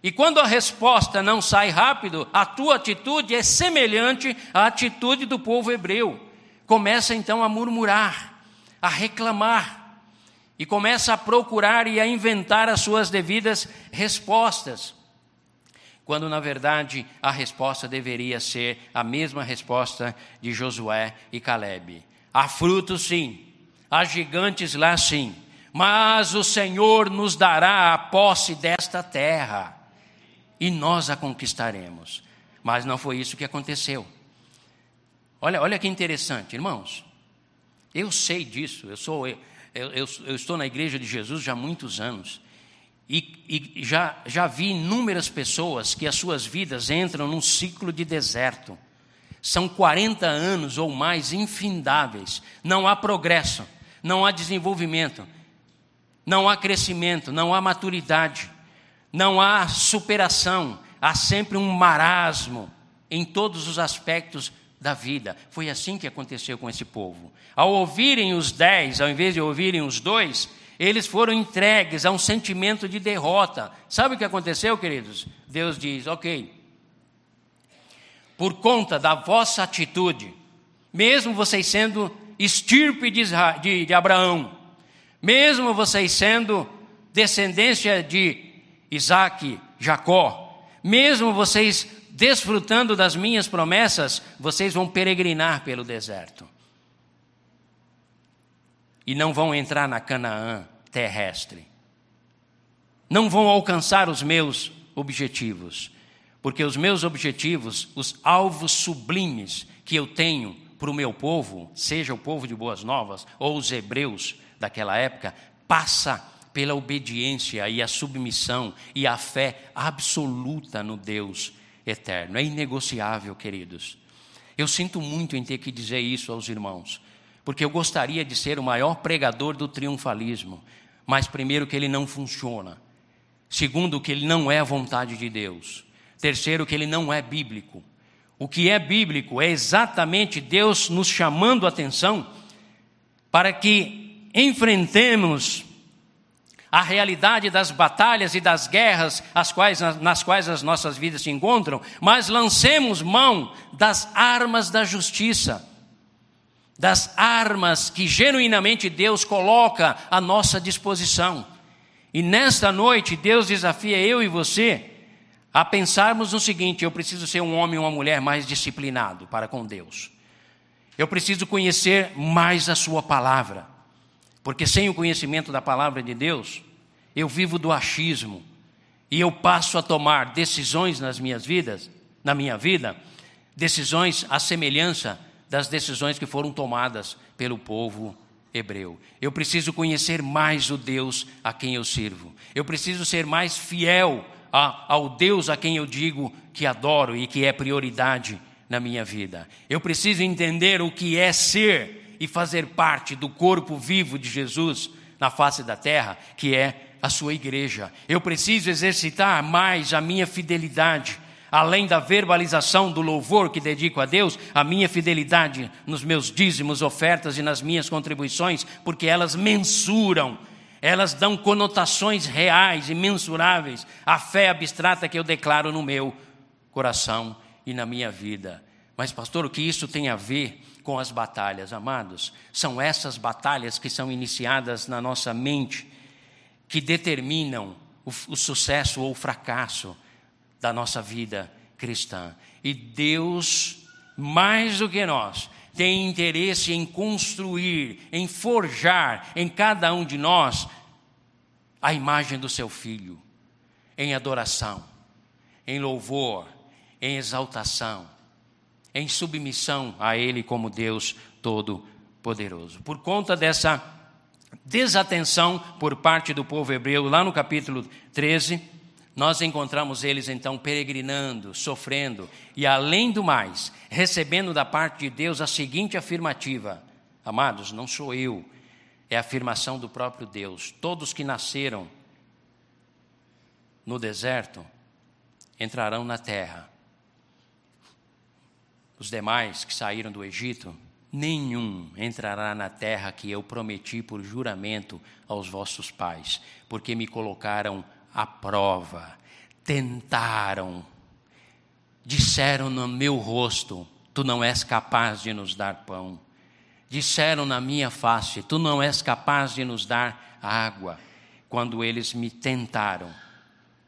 E 0.02 0.12
quando 0.12 0.40
a 0.40 0.46
resposta 0.46 1.22
não 1.22 1.42
sai 1.42 1.70
rápido, 1.70 2.28
a 2.32 2.46
tua 2.46 2.76
atitude 2.76 3.34
é 3.34 3.42
semelhante 3.42 4.38
à 4.54 4.68
atitude 4.68 5.26
do 5.26 5.40
povo 5.40 5.72
hebreu. 5.72 6.20
Começa 6.66 7.14
então 7.14 7.44
a 7.44 7.50
murmurar, 7.50 8.40
a 8.82 8.88
reclamar 8.88 10.00
e 10.58 10.66
começa 10.66 11.14
a 11.14 11.18
procurar 11.18 11.88
e 11.88 12.00
a 12.00 12.08
inventar 12.08 12.70
as 12.70 12.82
suas 12.82 13.10
devidas 13.10 13.68
respostas. 13.92 14.94
Quando 16.06 16.30
na 16.30 16.40
verdade 16.40 17.06
a 17.22 17.32
resposta 17.32 17.88
deveria 17.88 18.40
ser 18.40 18.90
a 18.94 19.04
mesma 19.04 19.44
resposta 19.44 20.16
de 20.40 20.54
Josué 20.54 21.16
e 21.32 21.40
Caleb. 21.40 22.04
Há 22.32 22.48
frutos 22.48 23.02
sim, 23.02 23.46
há 23.90 24.04
gigantes 24.04 24.76
lá 24.76 24.96
sim, 24.96 25.36
mas 25.74 26.36
o 26.36 26.44
Senhor 26.44 27.10
nos 27.10 27.36
dará 27.36 27.94
a 27.94 27.98
posse 27.98 28.56
desta 28.56 29.02
terra 29.02 29.76
e 30.60 30.70
nós 30.70 31.10
a 31.10 31.16
conquistaremos. 31.18 32.24
Mas 32.64 32.86
não 32.86 32.98
foi 32.98 33.18
isso 33.18 33.36
que 33.36 33.44
aconteceu. 33.44 34.06
Olha, 35.42 35.62
olha 35.62 35.78
que 35.80 35.88
interessante, 35.88 36.56
irmãos. 36.56 37.04
Eu 37.94 38.12
sei 38.12 38.46
disso, 38.46 38.88
eu 38.88 38.98
sou 38.98 39.28
eu, 39.28 39.38
eu, 39.74 40.08
eu, 40.26 40.36
estou 40.36 40.56
na 40.56 40.66
igreja 40.66 40.98
de 40.98 41.06
Jesus 41.06 41.44
já 41.44 41.52
há 41.52 41.56
muitos 41.56 42.00
anos 42.00 42.42
e, 43.08 43.74
e 43.78 43.84
já, 43.84 44.18
já 44.26 44.48
vi 44.48 44.72
inúmeras 44.72 45.30
pessoas 45.30 45.94
que 45.94 46.08
as 46.08 46.16
suas 46.16 46.46
vidas 46.46 46.90
entram 46.90 47.28
num 47.28 47.42
ciclo 47.42 47.94
de 47.94 48.04
deserto. 48.04 48.78
São 49.42 49.70
40 49.70 50.26
anos 50.26 50.78
ou 50.78 50.90
mais 50.90 51.32
infindáveis. 51.32 52.42
Não 52.64 52.88
há 52.88 52.96
progresso, 52.96 53.64
não 54.02 54.26
há 54.26 54.32
desenvolvimento, 54.32 55.26
não 56.26 56.50
há 56.50 56.58
crescimento, 56.58 57.32
não 57.32 57.54
há 57.54 57.62
maturidade, 57.62 58.50
não 59.14 59.40
há 59.40 59.68
superação, 59.68 60.80
há 61.00 61.14
sempre 61.14 61.58
um 61.58 61.72
marasmo 61.72 62.72
em 63.12 63.24
todos 63.24 63.68
os 63.68 63.78
aspectos 63.78 64.52
da 64.82 64.96
vida. 64.96 65.38
Foi 65.52 65.70
assim 65.70 65.98
que 65.98 66.08
aconteceu 66.08 66.58
com 66.58 66.68
esse 66.68 66.84
povo. 66.84 67.32
Ao 67.56 67.72
ouvirem 67.72 68.34
os 68.34 68.52
dez, 68.52 69.00
ao 69.00 69.08
invés 69.08 69.36
de 69.36 69.42
ouvirem 69.42 69.82
os 69.82 70.00
dois, 70.00 70.50
eles 70.78 71.08
foram 71.08 71.34
entregues 71.34 72.06
a 72.06 72.12
um 72.12 72.18
sentimento 72.18 72.88
de 72.88 73.00
derrota. 73.00 73.72
Sabe 73.88 74.16
o 74.16 74.18
que 74.18 74.26
aconteceu, 74.26 74.78
queridos? 74.78 75.28
Deus 75.48 75.78
diz: 75.78 76.08
Ok, 76.08 76.54
por 78.38 78.56
conta 78.56 79.00
da 79.00 79.16
vossa 79.16 79.64
atitude, 79.64 80.34
mesmo 80.94 81.34
vocês 81.34 81.66
sendo 81.66 82.16
estirpe 82.38 83.10
de, 83.10 83.24
de, 83.62 83.86
de 83.86 83.94
Abraão, 83.94 84.52
mesmo 85.22 85.74
vocês 85.74 86.12
sendo 86.12 86.70
descendência 87.14 88.04
de 88.04 88.54
Isaac, 88.92 89.60
Jacó, 89.80 90.66
mesmo 90.84 91.34
vocês 91.34 91.88
desfrutando 92.10 92.96
das 92.96 93.16
minhas 93.16 93.48
promessas, 93.48 94.22
vocês 94.40 94.74
vão 94.74 94.88
peregrinar 94.88 95.64
pelo 95.64 95.84
deserto. 95.84 96.48
E 99.06 99.14
não 99.14 99.34
vão 99.34 99.54
entrar 99.54 99.88
na 99.88 100.00
Canaã 100.00 100.68
terrestre. 100.92 101.68
Não 103.10 103.30
vão 103.30 103.48
alcançar 103.48 104.10
os 104.10 104.24
meus 104.24 104.72
objetivos. 104.96 105.92
Porque 106.42 106.64
os 106.64 106.78
meus 106.78 107.04
objetivos, 107.04 107.88
os 107.96 108.20
alvos 108.24 108.72
sublimes 108.72 109.68
que 109.84 109.96
eu 109.96 110.08
tenho 110.08 110.56
para 110.78 110.90
o 110.90 110.94
meu 110.94 111.14
povo, 111.14 111.72
seja 111.74 112.14
o 112.14 112.18
povo 112.18 112.48
de 112.48 112.56
Boas 112.56 112.84
Novas 112.84 113.26
ou 113.40 113.58
os 113.58 113.72
hebreus 113.72 114.36
daquela 114.60 114.98
época, 114.98 115.34
passa 115.68 116.24
pela 116.54 116.74
obediência 116.74 117.68
e 117.68 117.82
a 117.82 117.88
submissão 117.88 118.74
e 118.94 119.06
a 119.06 119.18
fé 119.18 119.70
absoluta 119.76 120.82
no 120.82 120.96
Deus 120.96 121.52
eterno. 121.86 122.38
É 122.38 122.44
inegociável, 122.44 123.36
queridos. 123.36 123.98
Eu 124.58 124.68
sinto 124.68 125.02
muito 125.02 125.36
em 125.36 125.44
ter 125.44 125.58
que 125.58 125.72
dizer 125.72 126.00
isso 126.00 126.32
aos 126.32 126.48
irmãos, 126.48 127.02
porque 127.46 127.64
eu 127.64 127.70
gostaria 127.70 128.26
de 128.26 128.36
ser 128.36 128.58
o 128.58 128.64
maior 128.64 128.96
pregador 128.96 129.56
do 129.56 129.68
triunfalismo, 129.68 130.64
mas 131.06 131.28
primeiro 131.28 131.68
que 131.68 131.76
ele 131.76 131.88
não 131.88 132.08
funciona, 132.08 132.82
segundo 133.48 134.02
que 134.02 134.12
ele 134.12 134.26
não 134.26 134.52
é 134.52 134.60
a 134.60 134.64
vontade 134.64 135.16
de 135.16 135.30
Deus, 135.30 135.86
terceiro 136.20 136.66
que 136.66 136.74
ele 136.74 136.88
não 136.88 137.14
é 137.14 137.22
bíblico. 137.22 137.84
O 138.40 138.48
que 138.48 138.68
é 138.70 138.80
bíblico 138.80 139.40
é 139.40 139.50
exatamente 139.50 140.42
Deus 140.42 140.90
nos 140.90 141.08
chamando 141.08 141.66
a 141.66 141.70
atenção 141.70 142.28
para 143.32 143.54
que 143.54 144.28
enfrentemos 144.34 145.64
a 146.72 146.82
realidade 146.82 147.50
das 147.50 147.72
batalhas 147.72 148.36
e 148.36 148.42
das 148.42 148.68
guerras 148.68 149.24
as 149.34 149.52
quais, 149.52 149.80
nas 150.02 150.24
quais 150.24 150.50
as 150.50 150.62
nossas 150.62 150.98
vidas 150.98 151.22
se 151.22 151.30
encontram, 151.30 151.80
mas 152.02 152.28
lancemos 152.28 153.02
mão 153.02 153.54
das 153.72 154.10
armas 154.14 154.70
da 154.70 154.84
justiça, 154.84 155.66
das 156.78 157.18
armas 157.18 157.90
que 157.90 158.08
genuinamente 158.08 158.90
Deus 158.90 159.24
coloca 159.24 159.98
à 160.12 160.20
nossa 160.20 160.60
disposição. 160.60 161.48
E 162.14 162.22
nesta 162.22 162.72
noite, 162.72 163.16
Deus 163.16 163.48
desafia 163.48 163.98
eu 163.98 164.22
e 164.22 164.28
você 164.28 164.92
a 165.54 165.64
pensarmos 165.64 166.34
no 166.34 166.40
seguinte: 166.40 166.84
eu 166.84 166.92
preciso 166.92 167.26
ser 167.26 167.42
um 167.42 167.56
homem 167.58 167.80
ou 167.80 167.86
uma 167.86 167.92
mulher 167.92 168.20
mais 168.20 168.46
disciplinado 168.46 169.28
para 169.28 169.48
com 169.48 169.66
Deus. 169.66 170.12
Eu 170.98 171.08
preciso 171.08 171.46
conhecer 171.46 172.12
mais 172.18 172.70
a 172.70 172.76
Sua 172.76 173.02
palavra. 173.02 173.68
Porque 174.44 174.68
sem 174.68 174.88
o 174.90 174.94
conhecimento 174.94 175.52
da 175.52 175.62
palavra 175.62 176.04
de 176.04 176.14
Deus, 176.14 176.62
eu 177.16 177.28
vivo 177.28 177.58
do 177.58 177.72
achismo 177.72 178.44
e 179.10 179.20
eu 179.20 179.32
passo 179.32 179.78
a 179.78 179.82
tomar 179.82 180.34
decisões 180.34 181.00
nas 181.00 181.20
minhas 181.20 181.46
vidas, 181.46 181.90
na 182.24 182.36
minha 182.36 182.58
vida, 182.58 182.96
decisões 183.56 184.26
à 184.30 184.40
semelhança 184.40 185.20
das 185.56 185.70
decisões 185.70 186.20
que 186.20 186.26
foram 186.26 186.52
tomadas 186.52 187.16
pelo 187.38 187.58
povo 187.58 188.14
hebreu. 188.54 189.00
Eu 189.22 189.32
preciso 189.32 189.72
conhecer 189.72 190.22
mais 190.22 190.70
o 190.70 190.76
Deus 190.76 191.26
a 191.42 191.54
quem 191.54 191.76
eu 191.76 191.84
sirvo. 191.86 192.36
Eu 192.54 192.66
preciso 192.66 193.06
ser 193.06 193.26
mais 193.26 193.58
fiel 193.58 194.26
a, 194.52 194.94
ao 194.94 195.16
Deus 195.16 195.48
a 195.48 195.56
quem 195.56 195.78
eu 195.78 195.86
digo 195.86 196.34
que 196.52 196.66
adoro 196.66 197.16
e 197.16 197.26
que 197.26 197.46
é 197.46 197.54
prioridade 197.54 198.38
na 198.68 198.82
minha 198.82 199.06
vida. 199.06 199.48
Eu 199.70 199.80
preciso 199.80 200.22
entender 200.22 200.82
o 200.82 200.92
que 200.92 201.18
é 201.18 201.32
ser 201.32 202.18
e 202.20 202.28
fazer 202.28 202.66
parte 202.68 203.16
do 203.16 203.30
corpo 203.30 203.78
vivo 203.78 204.20
de 204.20 204.30
Jesus 204.30 204.90
na 205.18 205.30
face 205.30 205.64
da 205.64 205.78
terra, 205.78 206.18
que 206.36 206.54
é 206.54 206.96
a 207.02 207.10
sua 207.10 207.34
igreja. 207.34 207.94
Eu 208.10 208.20
preciso 208.20 208.70
exercitar 208.70 209.42
mais 209.42 209.94
a 209.94 210.02
minha 210.02 210.28
fidelidade, 210.28 211.18
além 211.52 211.88
da 211.88 212.00
verbalização 212.00 212.92
do 212.92 213.02
louvor 213.02 213.50
que 213.50 213.60
dedico 213.60 214.02
a 214.02 214.06
Deus, 214.06 214.38
a 214.54 214.64
minha 214.64 214.90
fidelidade 214.90 215.72
nos 215.86 216.04
meus 216.04 216.32
dízimos, 216.32 216.82
ofertas 216.82 217.38
e 217.38 217.42
nas 217.42 217.62
minhas 217.62 217.90
contribuições, 217.90 218.66
porque 218.84 219.08
elas 219.08 219.36
mensuram, 219.36 220.38
elas 220.82 221.14
dão 221.14 221.38
conotações 221.38 222.26
reais 222.26 222.90
e 222.90 222.96
mensuráveis 222.96 223.86
à 224.06 224.20
fé 224.20 224.50
abstrata 224.50 225.08
que 225.08 225.18
eu 225.18 225.24
declaro 225.24 225.72
no 225.72 225.82
meu 225.82 226.14
coração 226.72 227.36
e 227.66 227.74
na 227.74 227.86
minha 227.86 228.12
vida. 228.12 228.64
Mas, 228.98 229.12
pastor, 229.12 229.46
o 229.46 229.50
que 229.50 229.62
isso 229.62 229.88
tem 229.88 230.10
a 230.10 230.16
ver 230.16 230.62
com 230.84 231.00
as 231.00 231.12
batalhas, 231.12 231.74
amados? 231.74 232.32
São 232.54 232.80
essas 232.80 233.18
batalhas 233.18 233.80
que 233.80 233.90
são 233.90 234.12
iniciadas 234.12 234.88
na 234.88 235.02
nossa 235.02 235.34
mente, 235.34 235.88
que 236.68 236.80
determinam 236.80 237.76
o, 238.06 238.10
o 238.30 238.36
sucesso 238.36 239.02
ou 239.02 239.12
o 239.12 239.16
fracasso 239.16 239.98
da 240.66 240.74
nossa 240.74 241.00
vida 241.00 241.52
cristã. 241.78 242.36
E 242.64 242.74
Deus, 242.74 243.88
mais 244.18 244.80
do 244.80 244.90
que 244.90 245.06
nós, 245.06 245.48
tem 245.76 246.10
interesse 246.10 246.74
em 246.74 246.86
construir, 246.86 248.08
em 248.12 248.28
forjar 248.28 249.32
em 249.36 249.48
cada 249.48 249.94
um 249.94 250.04
de 250.04 250.18
nós 250.18 250.68
a 251.80 251.94
imagem 251.94 252.40
do 252.40 252.50
seu 252.50 252.68
filho, 252.68 253.22
em 253.96 254.16
adoração, 254.16 254.84
em 255.68 255.80
louvor, 255.80 256.48
em 257.00 257.18
exaltação 257.18 258.16
em 258.96 259.10
submissão 259.10 259.94
a 260.00 260.16
Ele 260.16 260.42
como 260.42 260.70
Deus 260.70 261.18
Todo-Poderoso. 261.42 262.82
Por 262.82 263.00
conta 263.00 263.36
dessa 263.36 263.84
desatenção 264.64 265.60
por 265.78 265.98
parte 265.98 266.34
do 266.34 266.46
povo 266.46 266.72
hebreu, 266.72 267.04
lá 267.04 267.22
no 267.22 267.34
capítulo 267.34 267.86
13, 268.14 268.75
nós 269.16 269.42
encontramos 269.42 270.04
eles 270.04 270.28
então 270.28 270.58
peregrinando, 270.58 271.54
sofrendo 271.54 272.30
e, 272.56 272.66
além 272.66 273.12
do 273.12 273.24
mais, 273.24 273.72
recebendo 273.90 274.54
da 274.54 274.66
parte 274.66 275.02
de 275.02 275.10
Deus 275.10 275.40
a 275.40 275.48
seguinte 275.48 275.96
afirmativa: 275.96 276.84
Amados, 277.24 277.72
não 277.72 277.88
sou 277.88 278.14
eu, 278.14 278.44
é 279.10 279.16
a 279.16 279.22
afirmação 279.22 279.80
do 279.80 279.88
próprio 279.88 280.28
Deus. 280.28 280.72
Todos 280.82 281.14
que 281.14 281.24
nasceram 281.24 281.88
no 283.86 283.98
deserto 283.98 284.66
entrarão 285.58 286.04
na 286.04 286.18
terra 286.18 286.70
os 288.98 289.10
demais 289.10 289.64
que 289.64 289.74
saíram 289.74 290.12
do 290.12 290.24
Egito, 290.24 290.76
nenhum 291.12 291.90
entrará 291.98 292.56
na 292.56 292.70
terra 292.70 293.12
que 293.12 293.30
eu 293.30 293.44
prometi 293.44 294.02
por 294.02 294.24
juramento 294.24 295.02
aos 295.28 295.48
vossos 295.48 295.92
pais, 295.92 296.42
porque 296.68 296.96
me 296.96 297.06
colocaram 297.06 297.84
à 298.16 298.26
prova, 298.26 299.18
tentaram, 299.62 300.86
disseram 302.06 302.70
no 302.70 302.88
meu 302.88 303.18
rosto: 303.18 303.86
Tu 304.14 304.24
não 304.24 304.42
és 304.42 304.64
capaz 304.64 305.22
de 305.22 305.34
nos 305.34 305.54
dar 305.54 305.84
pão. 305.86 306.18
Disseram 306.88 307.46
na 307.46 307.60
minha 307.60 307.90
face: 307.90 308.42
Tu 308.42 308.58
não 308.58 308.82
és 308.82 309.02
capaz 309.02 309.54
de 309.54 309.66
nos 309.66 309.86
dar 309.86 310.40
água. 310.42 310.98
Quando 311.50 311.84
eles 311.84 312.14
me 312.14 312.30
tentaram, 312.30 313.14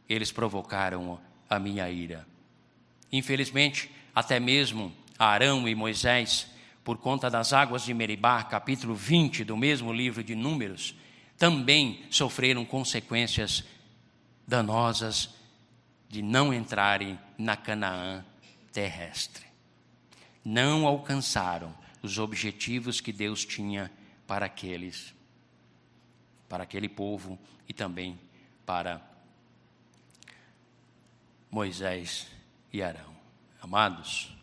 eles 0.10 0.32
provocaram 0.32 1.20
a 1.50 1.58
minha 1.58 1.90
ira. 1.90 2.28
Infelizmente, 3.12 3.90
até 4.14 4.40
mesmo 4.40 4.94
Arão 5.18 5.68
e 5.68 5.74
Moisés, 5.74 6.48
por 6.84 6.98
conta 6.98 7.30
das 7.30 7.54
águas 7.54 7.84
de 7.84 7.94
Meribá, 7.94 8.44
capítulo 8.44 8.94
20 8.94 9.44
do 9.44 9.56
mesmo 9.56 9.94
livro 9.94 10.24
de 10.24 10.36
Números, 10.36 10.96
também 11.38 12.04
sofreram 12.10 12.66
consequências 12.66 13.64
danosas 14.48 15.30
de 16.08 16.22
não 16.22 16.54
entrarem 16.54 17.20
na 17.38 17.58
Canaã 17.58 18.24
terrestre. 18.72 19.46
Não 20.44 20.88
alcançaram 20.88 21.76
os 22.02 22.18
objetivos 22.18 23.02
que 23.02 23.12
Deus 23.12 23.44
tinha 23.44 23.92
para 24.26 24.46
aqueles, 24.46 25.14
para 26.48 26.64
aquele 26.64 26.88
povo 26.88 27.38
e 27.68 27.74
também 27.74 28.18
para 28.66 29.02
Moisés 31.52 32.28
e 32.72 32.82
Arão. 32.82 33.16
Amados, 33.62 34.36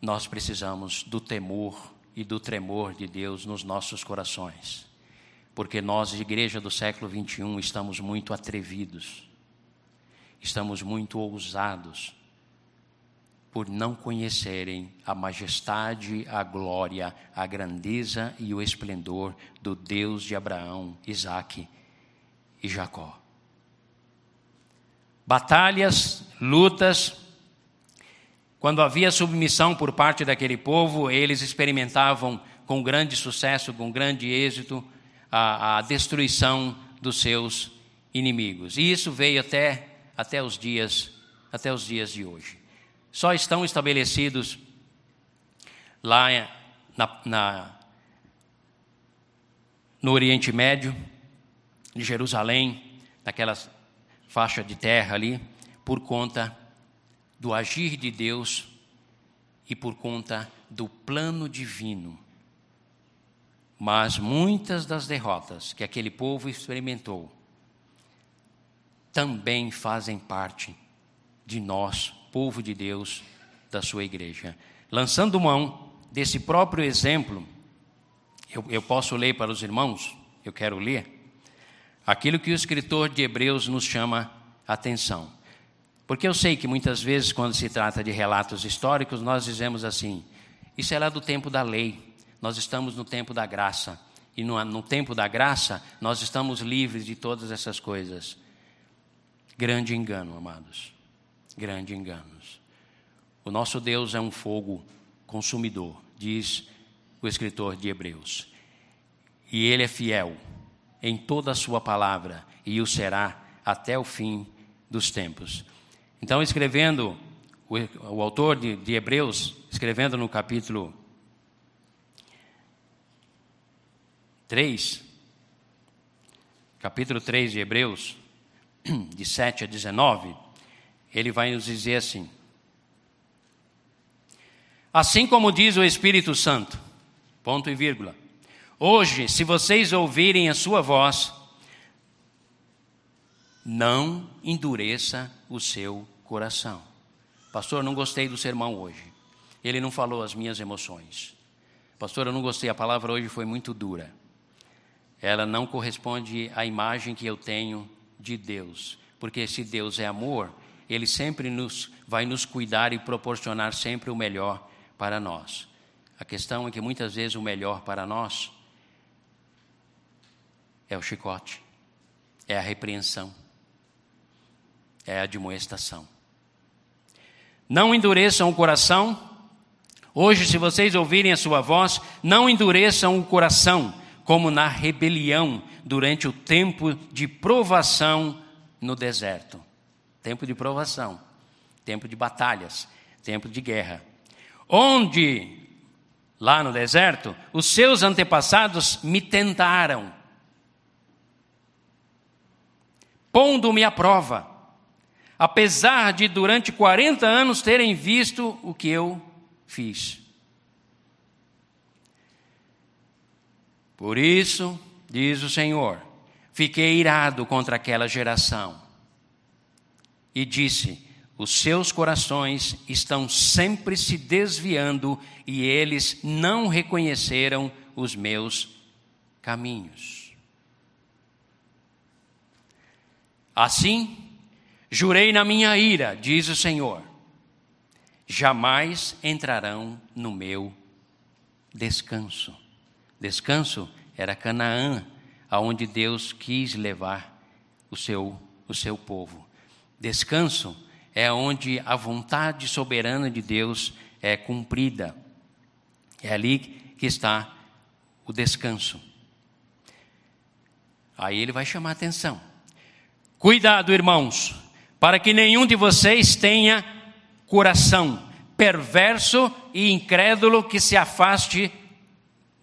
nós 0.00 0.26
precisamos 0.26 1.02
do 1.02 1.20
temor 1.20 1.94
e 2.14 2.22
do 2.22 2.38
tremor 2.38 2.94
de 2.94 3.06
Deus 3.06 3.44
nos 3.44 3.64
nossos 3.64 4.04
corações, 4.04 4.86
porque 5.56 5.80
nós, 5.80 6.12
igreja 6.12 6.60
do 6.60 6.70
século 6.70 7.10
21, 7.10 7.58
estamos 7.58 7.98
muito 7.98 8.34
atrevidos, 8.34 9.26
estamos 10.38 10.82
muito 10.82 11.18
ousados, 11.18 12.14
por 13.50 13.66
não 13.66 13.94
conhecerem 13.94 14.92
a 15.06 15.14
majestade, 15.14 16.26
a 16.28 16.42
glória, 16.42 17.16
a 17.34 17.46
grandeza 17.46 18.34
e 18.38 18.52
o 18.52 18.60
esplendor 18.60 19.34
do 19.62 19.74
Deus 19.74 20.22
de 20.24 20.36
Abraão, 20.36 20.94
Isaque 21.06 21.66
e 22.62 22.68
Jacó. 22.68 23.18
Batalhas, 25.26 26.22
lutas, 26.38 27.16
Quando 28.58 28.82
havia 28.82 29.10
submissão 29.10 29.74
por 29.74 29.92
parte 29.92 30.24
daquele 30.24 30.56
povo, 30.56 31.10
eles 31.10 31.40
experimentavam 31.40 32.40
com 32.66 32.82
grande 32.82 33.14
sucesso, 33.14 33.72
com 33.72 33.92
grande 33.92 34.28
êxito, 34.28 34.84
a, 35.30 35.78
a 35.78 35.82
destruição 35.82 36.76
dos 37.00 37.20
seus 37.20 37.70
inimigos. 38.12 38.78
E 38.78 38.90
isso 38.90 39.12
veio 39.12 39.40
até, 39.40 39.88
até, 40.16 40.42
os 40.42 40.58
dias, 40.58 41.10
até 41.52 41.72
os 41.72 41.86
dias 41.86 42.12
de 42.12 42.24
hoje. 42.24 42.58
Só 43.12 43.32
estão 43.32 43.64
estabelecidos 43.64 44.58
lá 46.02 46.28
na, 46.96 47.20
na, 47.24 47.76
no 50.00 50.12
Oriente 50.12 50.52
Médio, 50.52 50.94
em 51.94 52.00
Jerusalém, 52.00 53.00
naquela 53.24 53.56
faixa 54.28 54.62
de 54.62 54.76
terra 54.76 55.14
ali, 55.14 55.40
por 55.84 56.00
conta 56.00 56.56
do 57.38 57.52
agir 57.52 57.96
de 57.96 58.10
Deus 58.10 58.68
e 59.68 59.74
por 59.74 59.94
conta 59.94 60.50
do 60.70 60.88
plano 60.88 61.48
divino. 61.48 62.18
Mas 63.78 64.18
muitas 64.18 64.86
das 64.86 65.06
derrotas 65.06 65.72
que 65.72 65.84
aquele 65.84 66.10
povo 66.10 66.48
experimentou 66.48 67.30
também 69.12 69.70
fazem 69.70 70.18
parte 70.18 70.76
de 71.44 71.60
nós, 71.60 72.12
povo 72.32 72.62
de 72.62 72.74
Deus, 72.74 73.22
da 73.70 73.80
sua 73.80 74.04
igreja. 74.04 74.56
Lançando 74.90 75.40
mão 75.40 75.90
desse 76.10 76.40
próprio 76.40 76.84
exemplo, 76.84 77.46
eu, 78.50 78.64
eu 78.68 78.82
posso 78.82 79.16
ler 79.16 79.34
para 79.34 79.50
os 79.50 79.62
irmãos, 79.62 80.16
eu 80.44 80.52
quero 80.52 80.78
ler, 80.78 81.30
aquilo 82.06 82.38
que 82.38 82.50
o 82.50 82.54
escritor 82.54 83.08
de 83.08 83.22
Hebreus 83.22 83.68
nos 83.68 83.84
chama 83.84 84.30
atenção. 84.66 85.30
Porque 86.06 86.26
eu 86.26 86.34
sei 86.34 86.56
que 86.56 86.68
muitas 86.68 87.02
vezes, 87.02 87.32
quando 87.32 87.54
se 87.54 87.68
trata 87.68 88.02
de 88.02 88.10
relatos 88.10 88.64
históricos, 88.64 89.20
nós 89.20 89.44
dizemos 89.44 89.84
assim: 89.84 90.24
isso 90.78 90.94
é 90.94 90.98
lá 90.98 91.08
do 91.08 91.20
tempo 91.20 91.50
da 91.50 91.62
lei, 91.62 92.05
nós 92.46 92.58
estamos 92.58 92.94
no 92.94 93.04
tempo 93.04 93.34
da 93.34 93.44
graça. 93.44 94.00
E 94.36 94.44
no, 94.44 94.64
no 94.64 94.80
tempo 94.80 95.16
da 95.16 95.26
graça, 95.26 95.82
nós 96.00 96.22
estamos 96.22 96.60
livres 96.60 97.04
de 97.04 97.16
todas 97.16 97.50
essas 97.50 97.80
coisas. 97.80 98.36
Grande 99.58 99.96
engano, 99.96 100.36
amados. 100.36 100.92
Grande 101.58 101.92
engano. 101.92 102.36
O 103.44 103.50
nosso 103.50 103.80
Deus 103.80 104.14
é 104.14 104.20
um 104.20 104.30
fogo 104.30 104.84
consumidor, 105.26 106.00
diz 106.16 106.68
o 107.20 107.26
escritor 107.26 107.74
de 107.74 107.88
Hebreus. 107.88 108.46
E 109.50 109.66
ele 109.66 109.82
é 109.82 109.88
fiel 109.88 110.36
em 111.02 111.16
toda 111.16 111.50
a 111.50 111.54
sua 111.54 111.80
palavra 111.80 112.44
e 112.64 112.80
o 112.80 112.86
será 112.86 113.42
até 113.64 113.98
o 113.98 114.04
fim 114.04 114.46
dos 114.88 115.10
tempos. 115.10 115.64
Então, 116.22 116.40
escrevendo, 116.40 117.18
o, 117.68 117.76
o 118.14 118.22
autor 118.22 118.54
de, 118.54 118.76
de 118.76 118.94
Hebreus, 118.94 119.56
escrevendo 119.68 120.16
no 120.16 120.28
capítulo 120.28 120.94
3, 124.48 125.02
capítulo 126.78 127.20
3 127.20 127.50
de 127.50 127.58
Hebreus, 127.58 128.16
de 128.84 129.24
7 129.24 129.64
a 129.64 129.66
19, 129.66 130.36
ele 131.12 131.32
vai 131.32 131.52
nos 131.52 131.64
dizer 131.64 131.96
assim: 131.96 132.30
Assim 134.92 135.26
como 135.26 135.50
diz 135.50 135.76
o 135.76 135.84
Espírito 135.84 136.34
Santo, 136.34 136.78
ponto 137.42 137.68
e 137.68 137.74
vírgula. 137.74 138.14
Hoje, 138.78 139.28
se 139.28 139.42
vocês 139.42 139.92
ouvirem 139.92 140.48
a 140.48 140.54
sua 140.54 140.80
voz, 140.80 141.32
não 143.64 144.30
endureça 144.44 145.32
o 145.48 145.58
seu 145.58 146.06
coração. 146.22 146.82
Pastor, 147.52 147.82
não 147.82 147.94
gostei 147.94 148.28
do 148.28 148.36
sermão 148.36 148.76
hoje. 148.76 149.12
Ele 149.64 149.80
não 149.80 149.90
falou 149.90 150.22
as 150.22 150.34
minhas 150.34 150.60
emoções. 150.60 151.34
Pastor, 151.98 152.26
eu 152.26 152.32
não 152.32 152.42
gostei, 152.42 152.70
a 152.70 152.74
palavra 152.74 153.12
hoje 153.12 153.28
foi 153.28 153.44
muito 153.44 153.74
dura. 153.74 154.14
Ela 155.20 155.46
não 155.46 155.66
corresponde 155.66 156.50
à 156.54 156.64
imagem 156.64 157.14
que 157.14 157.26
eu 157.26 157.36
tenho 157.36 157.88
de 158.18 158.36
Deus. 158.36 158.98
Porque 159.18 159.46
se 159.46 159.64
Deus 159.64 159.98
é 159.98 160.06
amor, 160.06 160.52
Ele 160.88 161.06
sempre 161.06 161.50
nos, 161.50 161.90
vai 162.06 162.26
nos 162.26 162.44
cuidar 162.44 162.92
e 162.92 162.98
proporcionar 162.98 163.72
sempre 163.72 164.10
o 164.10 164.16
melhor 164.16 164.68
para 164.98 165.18
nós. 165.18 165.68
A 166.18 166.24
questão 166.24 166.66
é 166.66 166.70
que 166.70 166.80
muitas 166.80 167.14
vezes 167.14 167.34
o 167.34 167.42
melhor 167.42 167.82
para 167.82 168.06
nós 168.06 168.50
é 170.88 170.96
o 170.96 171.02
chicote, 171.02 171.62
é 172.46 172.56
a 172.56 172.60
repreensão 172.60 173.34
é 175.06 175.20
a 175.20 175.22
admoestação. 175.22 176.06
Não 177.68 177.94
endureçam 177.94 178.48
o 178.50 178.54
coração. 178.54 179.18
Hoje, 180.12 180.46
se 180.46 180.58
vocês 180.58 180.94
ouvirem 180.94 181.32
a 181.32 181.36
sua 181.36 181.60
voz, 181.60 182.00
não 182.22 182.48
endureçam 182.48 183.18
o 183.18 183.24
coração, 183.24 183.94
como 184.26 184.50
na 184.50 184.68
rebelião 184.68 185.62
durante 185.82 186.28
o 186.28 186.32
tempo 186.32 186.94
de 186.94 187.26
provação 187.26 188.42
no 188.78 188.94
deserto. 188.94 189.58
Tempo 190.22 190.46
de 190.46 190.54
provação, 190.54 191.18
tempo 191.84 192.06
de 192.06 192.14
batalhas, 192.14 192.86
tempo 193.22 193.48
de 193.48 193.62
guerra. 193.62 194.04
Onde, 194.68 195.60
lá 196.38 196.62
no 196.62 196.72
deserto, 196.72 197.34
os 197.54 197.64
seus 197.64 198.02
antepassados 198.02 198.98
me 199.02 199.22
tentaram, 199.22 200.12
pondo-me 203.32 203.82
à 203.82 203.90
prova 203.90 204.54
apesar 205.38 206.12
de 206.12 206.28
durante 206.28 206.72
40 206.72 207.26
anos 207.26 207.62
terem 207.62 207.94
visto 207.94 208.58
o 208.62 208.72
que 208.72 208.88
eu 208.88 209.20
fiz. 209.66 210.22
Por 213.96 214.18
isso, 214.18 214.78
diz 215.10 215.42
o 215.42 215.50
Senhor, 215.50 216.00
fiquei 216.52 216.96
irado 216.96 217.46
contra 217.46 217.76
aquela 217.76 218.06
geração 218.06 218.80
e 220.34 220.44
disse: 220.44 221.06
os 221.38 221.60
seus 221.60 221.90
corações 221.92 222.76
estão 222.88 223.28
sempre 223.28 223.96
se 223.96 224.18
desviando 224.18 225.18
e 225.46 225.62
eles 225.62 226.20
não 226.22 226.66
reconheceram 226.68 227.72
os 227.94 228.14
meus 228.14 228.68
caminhos. 229.40 230.32
Assim, 233.54 234.26
Jurei 234.90 235.32
na 235.32 235.44
minha 235.44 235.76
ira, 235.76 236.14
diz 236.14 236.48
o 236.48 236.54
Senhor, 236.54 237.02
jamais 238.26 239.16
entrarão 239.22 240.00
no 240.14 240.32
meu 240.32 240.72
descanso. 241.74 242.56
Descanso 243.20 243.88
era 244.16 244.34
Canaã, 244.34 245.04
aonde 245.50 245.86
Deus 245.86 246.32
quis 246.32 246.74
levar 246.74 247.42
o 247.90 247.96
seu, 247.96 248.40
o 248.68 248.74
seu 248.74 248.96
povo. 248.96 249.46
Descanso 249.98 250.76
é 251.14 251.32
onde 251.32 251.80
a 251.86 251.96
vontade 251.96 252.68
soberana 252.68 253.30
de 253.30 253.40
Deus 253.40 253.94
é 254.20 254.36
cumprida. 254.36 255.16
É 256.22 256.32
ali 256.32 256.58
que 256.98 257.06
está 257.06 257.54
o 258.26 258.32
descanso. 258.32 259.00
Aí 261.16 261.38
ele 261.38 261.52
vai 261.52 261.64
chamar 261.64 261.92
atenção. 261.92 262.40
Cuidado, 263.38 263.92
irmãos, 263.92 264.54
para 265.00 265.18
que 265.18 265.32
nenhum 265.32 265.66
de 265.66 265.76
vocês 265.76 266.36
tenha 266.36 266.84
coração 267.46 268.26
perverso 268.56 269.54
e 269.72 269.90
incrédulo 269.90 270.64
que 270.64 270.80
se 270.80 270.96
afaste 270.96 271.72